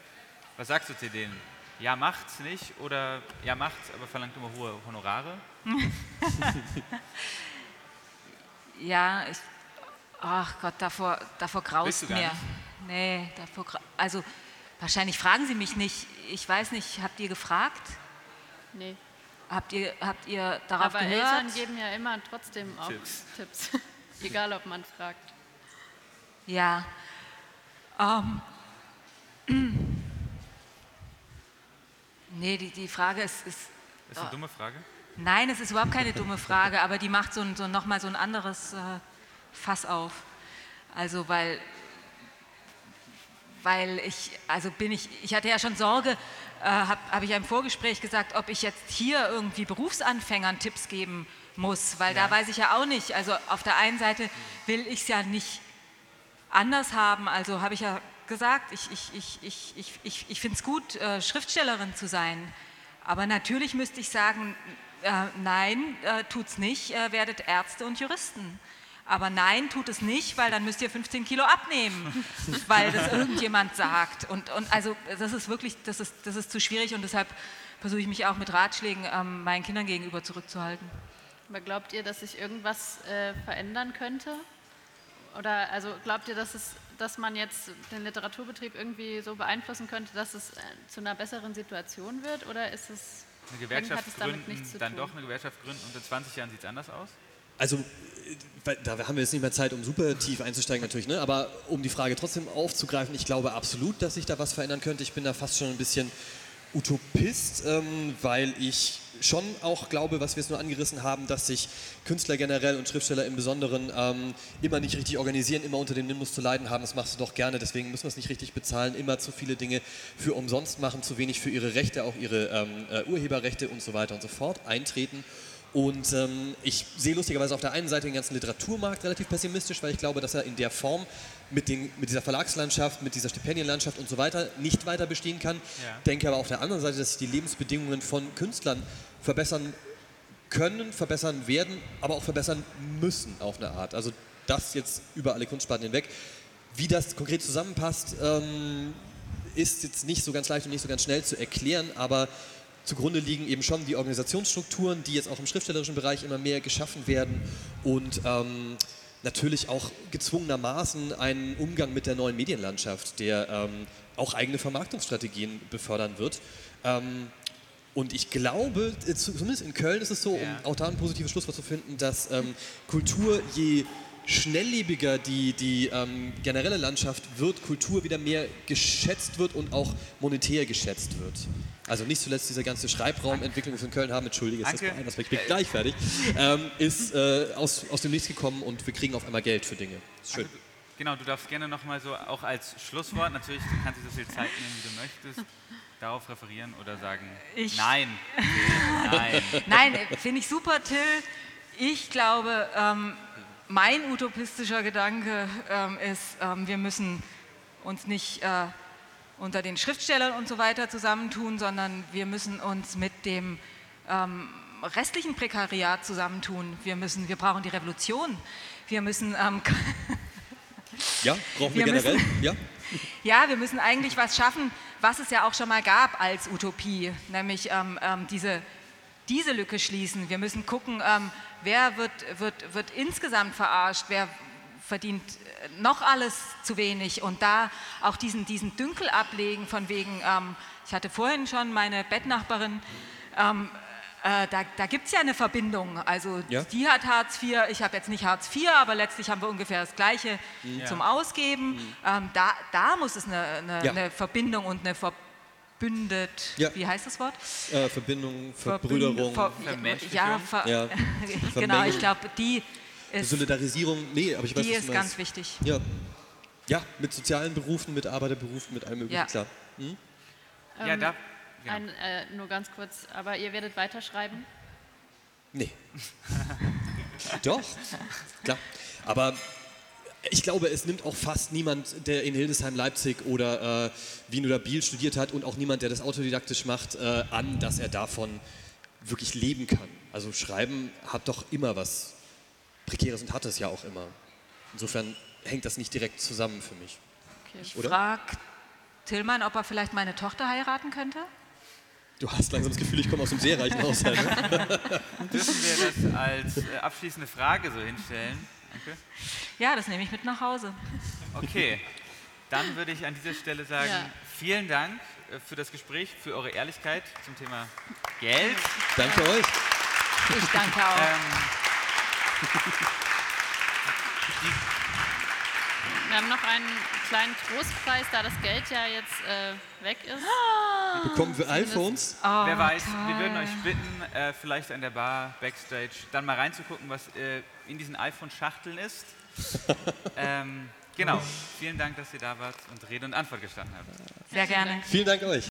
[0.56, 1.36] was sagst du zu denen?
[1.80, 5.36] Ja, macht's nicht oder ja, macht's, aber verlangt immer hohe Honorare?
[8.80, 9.38] Ja, ich,
[10.20, 12.30] ach Gott, davor, davor graust mir.
[12.86, 14.22] Nee, davor, also
[14.84, 16.06] wahrscheinlich fragen Sie mich nicht.
[16.30, 17.80] Ich weiß nicht, habt ihr gefragt?
[18.74, 18.96] Nee.
[19.48, 21.24] Habt ihr, habt ihr darauf Aber gehört?
[21.24, 23.24] Eltern geben ja immer trotzdem auch Tipps.
[23.34, 23.70] Tipps.
[24.22, 25.32] Egal, ob man fragt.
[26.46, 26.84] Ja.
[27.98, 28.40] Ähm.
[32.36, 33.68] Nee, die, die Frage ist, ist
[34.08, 34.74] Das ist eine dumme Frage.
[35.16, 38.08] Nein, es ist überhaupt keine dumme Frage, aber die macht so, ein, so nochmal so
[38.08, 38.98] ein anderes äh,
[39.52, 40.24] Fass auf.
[40.96, 41.60] Also weil,
[43.64, 46.16] weil ich, also bin ich, ich hatte ja schon Sorge,
[46.62, 50.88] äh, habe hab ich ja im Vorgespräch gesagt, ob ich jetzt hier irgendwie Berufsanfängern Tipps
[50.88, 53.12] geben muss, weil da weiß ich ja auch nicht.
[53.14, 54.28] Also auf der einen Seite
[54.66, 55.60] will ich es ja nicht
[56.50, 60.56] anders haben, also habe ich ja gesagt, ich, ich, ich, ich, ich, ich, ich finde
[60.56, 62.52] es gut, äh, Schriftstellerin zu sein.
[63.04, 64.56] Aber natürlich müsste ich sagen,
[65.02, 65.10] äh,
[65.42, 68.58] nein, äh, tut's nicht, äh, werdet Ärzte und Juristen.
[69.06, 72.24] Aber nein, tut es nicht, weil dann müsst ihr 15 Kilo abnehmen,
[72.68, 74.30] weil das irgendjemand sagt.
[74.30, 77.28] Und, und also das ist wirklich, das ist, das ist zu schwierig und deshalb
[77.80, 80.88] versuche ich mich auch mit Ratschlägen ähm, meinen Kindern gegenüber zurückzuhalten.
[81.50, 84.34] Aber glaubt ihr, dass sich irgendwas äh, verändern könnte?
[85.38, 90.14] Oder also glaubt ihr, dass, es, dass man jetzt den Literaturbetrieb irgendwie so beeinflussen könnte,
[90.14, 92.46] dass es äh, zu einer besseren Situation wird?
[92.46, 94.98] Oder ist es Eine hat Gewerkschaft es damit gründen, nichts zu dann tun?
[95.06, 97.10] doch eine Gewerkschaft gründen und in 20 Jahren sieht es anders aus?
[97.58, 101.20] Also, äh, da haben wir jetzt nicht mehr Zeit, um super tief einzusteigen natürlich, ne?
[101.20, 105.02] aber um die Frage trotzdem aufzugreifen, ich glaube absolut, dass sich da was verändern könnte.
[105.02, 106.10] Ich bin da fast schon ein bisschen
[106.74, 111.68] Utopist, ähm, weil ich schon auch glaube, was wir jetzt nur angerissen haben, dass sich
[112.04, 116.34] Künstler generell und Schriftsteller im Besonderen ähm, immer nicht richtig organisieren, immer unter dem Nimbus
[116.34, 116.82] zu leiden haben.
[116.82, 119.56] Das machst du doch gerne, deswegen müssen wir es nicht richtig bezahlen, immer zu viele
[119.56, 119.80] Dinge
[120.16, 123.94] für umsonst machen, zu wenig für ihre Rechte, auch ihre ähm, äh, Urheberrechte und so
[123.94, 125.24] weiter und so fort eintreten.
[125.74, 129.90] Und ähm, ich sehe lustigerweise auf der einen Seite den ganzen Literaturmarkt relativ pessimistisch, weil
[129.90, 131.04] ich glaube, dass er in der Form
[131.50, 135.56] mit, den, mit dieser Verlagslandschaft, mit dieser Stipendienlandschaft und so weiter nicht weiter bestehen kann.
[135.56, 136.00] Ja.
[136.06, 138.80] Denke aber auf der anderen Seite, dass sich die Lebensbedingungen von Künstlern
[139.20, 139.74] verbessern
[140.48, 142.62] können, verbessern werden, aber auch verbessern
[143.00, 143.94] müssen auf eine Art.
[143.94, 144.12] Also
[144.46, 146.08] das jetzt über alle Kunstsparten hinweg.
[146.76, 148.94] Wie das konkret zusammenpasst, ähm,
[149.56, 152.28] ist jetzt nicht so ganz leicht und nicht so ganz schnell zu erklären, aber
[152.84, 157.06] zugrunde liegen eben schon die Organisationsstrukturen, die jetzt auch im schriftstellerischen Bereich immer mehr geschaffen
[157.06, 157.40] werden
[157.82, 158.76] und ähm,
[159.22, 166.18] natürlich auch gezwungenermaßen einen Umgang mit der neuen Medienlandschaft, der ähm, auch eigene Vermarktungsstrategien befördern
[166.18, 166.40] wird.
[166.84, 167.28] Ähm,
[167.94, 170.42] und ich glaube, äh, zu- zumindest in Köln ist es so, Ja.
[170.64, 172.54] um auch da ein positives Schlusswort zu finden, dass ähm,
[172.86, 173.84] Kultur je
[174.26, 180.66] schnelllebiger die, die ähm, generelle Landschaft wird, Kultur wieder mehr geschätzt wird und auch monetär
[180.66, 181.34] geschätzt wird.
[181.86, 184.96] Also nicht zuletzt diese ganze Schreibraumentwicklung, die wir in Köln haben, entschuldige, ist das Danke.
[184.96, 185.94] ein Aspekt, ich bin gleich fertig,
[186.38, 189.76] ähm, ist äh, aus, aus dem Nichts gekommen und wir kriegen auf einmal Geld für
[189.76, 190.00] Dinge.
[190.22, 190.48] Ist schön.
[190.96, 194.26] Genau, du darfst gerne nochmal so auch als Schlusswort, natürlich, du kannst dir so viel
[194.28, 195.46] Zeit nehmen, wie du möchtest,
[196.00, 198.08] darauf referieren oder sagen, Ich- nein,
[199.10, 199.42] nein.
[199.66, 200.96] Nein, finde ich super, Till.
[201.78, 203.14] Ich glaube, ähm,
[203.68, 207.22] mein utopistischer Gedanke ähm, ist, ähm, wir müssen
[207.82, 208.66] uns nicht äh,
[209.38, 213.58] unter den Schriftstellern und so weiter zusammentun, sondern wir müssen uns mit dem
[214.08, 214.48] ähm,
[214.82, 216.76] restlichen Prekariat zusammentun.
[216.84, 218.36] Wir, müssen, wir brauchen die Revolution.
[218.88, 219.60] Wir müssen ähm,
[221.22, 222.14] Ja, brauchen wir, Wir generell?
[222.14, 222.52] müssen- Ja?
[223.24, 224.70] Ja, wir müssen eigentlich was schaffen,
[225.00, 228.62] was es ja auch schon mal gab als Utopie, nämlich ähm, ähm, diese,
[229.28, 230.28] diese Lücke schließen.
[230.28, 231.30] Wir müssen gucken, ähm,
[231.62, 234.28] wer wird, wird, wird insgesamt verarscht, wer
[234.86, 235.22] verdient
[235.64, 237.70] äh, noch alles zu wenig und da
[238.02, 240.56] auch diesen, diesen Dünkel ablegen von wegen, ähm,
[240.86, 242.82] ich hatte vorhin schon meine Bettnachbarin,
[243.36, 243.70] ähm,
[244.22, 245.98] äh, da, da gibt es ja eine Verbindung.
[245.98, 246.62] Also Ja.
[246.64, 249.80] die hat Hartz IV, ich habe jetzt nicht Hartz IV, aber letztlich haben wir ungefähr
[249.80, 250.38] das Gleiche
[250.86, 251.78] zum Ausgeben.
[252.06, 253.90] Ähm, da, da muss es eine, eine, Ja.
[253.90, 256.74] eine Verbindung und eine Verbündet, Ja.
[256.74, 257.34] wie heißt das Wort?
[257.72, 260.16] Äh, Verbindung, Verbünd- Verbrüderung, Ver Vermenschlichung.
[260.16, 260.88] ja, ver Ja.
[261.54, 262.62] genau, ich glaube, die
[263.20, 263.98] ist, Solidarisierung.
[264.14, 265.56] Nee, aber ich weiß, die was ist ganz wichtig.
[265.64, 265.80] Ja.
[266.68, 269.26] ja, mit sozialen Berufen, mit Arbeiterberufen, mit allem möglichen, Ja.
[269.26, 269.46] klar.
[269.78, 269.86] Ja,
[270.78, 271.14] da, genau.
[271.66, 274.44] Ein, äh, nur ganz kurz, aber ihr werdet weiterschreiben?
[275.52, 275.70] Nee.
[277.42, 277.60] Doch,
[278.42, 278.58] klar.
[279.06, 279.34] Aber
[280.30, 283.90] ich glaube, es nimmt auch fast niemand, der in Hildesheim, Leipzig oder äh,
[284.28, 287.78] Wien oder Biel studiert hat und auch niemand, der das autodidaktisch macht, äh, an, dass
[287.78, 288.40] er davon
[289.02, 289.88] wirklich leben kann.
[290.12, 292.13] Also Schreiben hat doch immer was
[292.86, 294.06] Prekäres und hat es ja auch immer.
[294.72, 295.14] Insofern
[295.44, 296.98] hängt das nicht direkt zusammen für mich.
[297.48, 297.58] Okay.
[297.62, 297.88] Ich Oder?
[297.88, 298.22] frage
[299.06, 301.18] Tillmann, ob er vielleicht meine Tochter heiraten könnte.
[302.20, 304.16] Du hast langsam das Gefühl, ich komme aus einem sehr reichen Haushalt.
[304.50, 304.80] Ne?
[305.32, 308.38] Dürfen wir das als äh, abschließende Frage so hinstellen?
[308.72, 308.96] Danke.
[309.58, 310.72] Ja, das nehme ich mit nach Hause.
[311.34, 311.80] Okay,
[312.50, 314.10] dann würde ich an dieser Stelle sagen, Ja.
[314.38, 314.98] vielen Dank
[315.32, 317.66] äh, für das Gespräch, für eure Ehrlichkeit zum Thema
[318.20, 318.56] Geld.
[318.96, 319.44] Danke euch.
[320.38, 320.96] Ich danke auch.
[320.98, 321.63] Ähm,
[326.08, 326.66] Wir haben noch einen
[327.08, 330.22] kleinen Trostpreis, da das Geld ja jetzt äh, weg ist.
[331.10, 332.16] Bekommen wir iPhones?
[332.22, 333.18] Oh, wer weiß, wir toll.
[333.18, 337.78] würden euch bitten, äh, vielleicht an der Bar, Backstage, dann mal reinzugucken, was äh, in
[337.78, 339.06] diesen iPhone-Schachteln ist.
[340.16, 341.20] ähm, genau,
[341.58, 343.88] vielen Dank, dass ihr da wart und Rede und Antwort gestanden habt.
[344.30, 344.82] Sehr gerne.
[344.84, 345.48] Vielen Dank euch.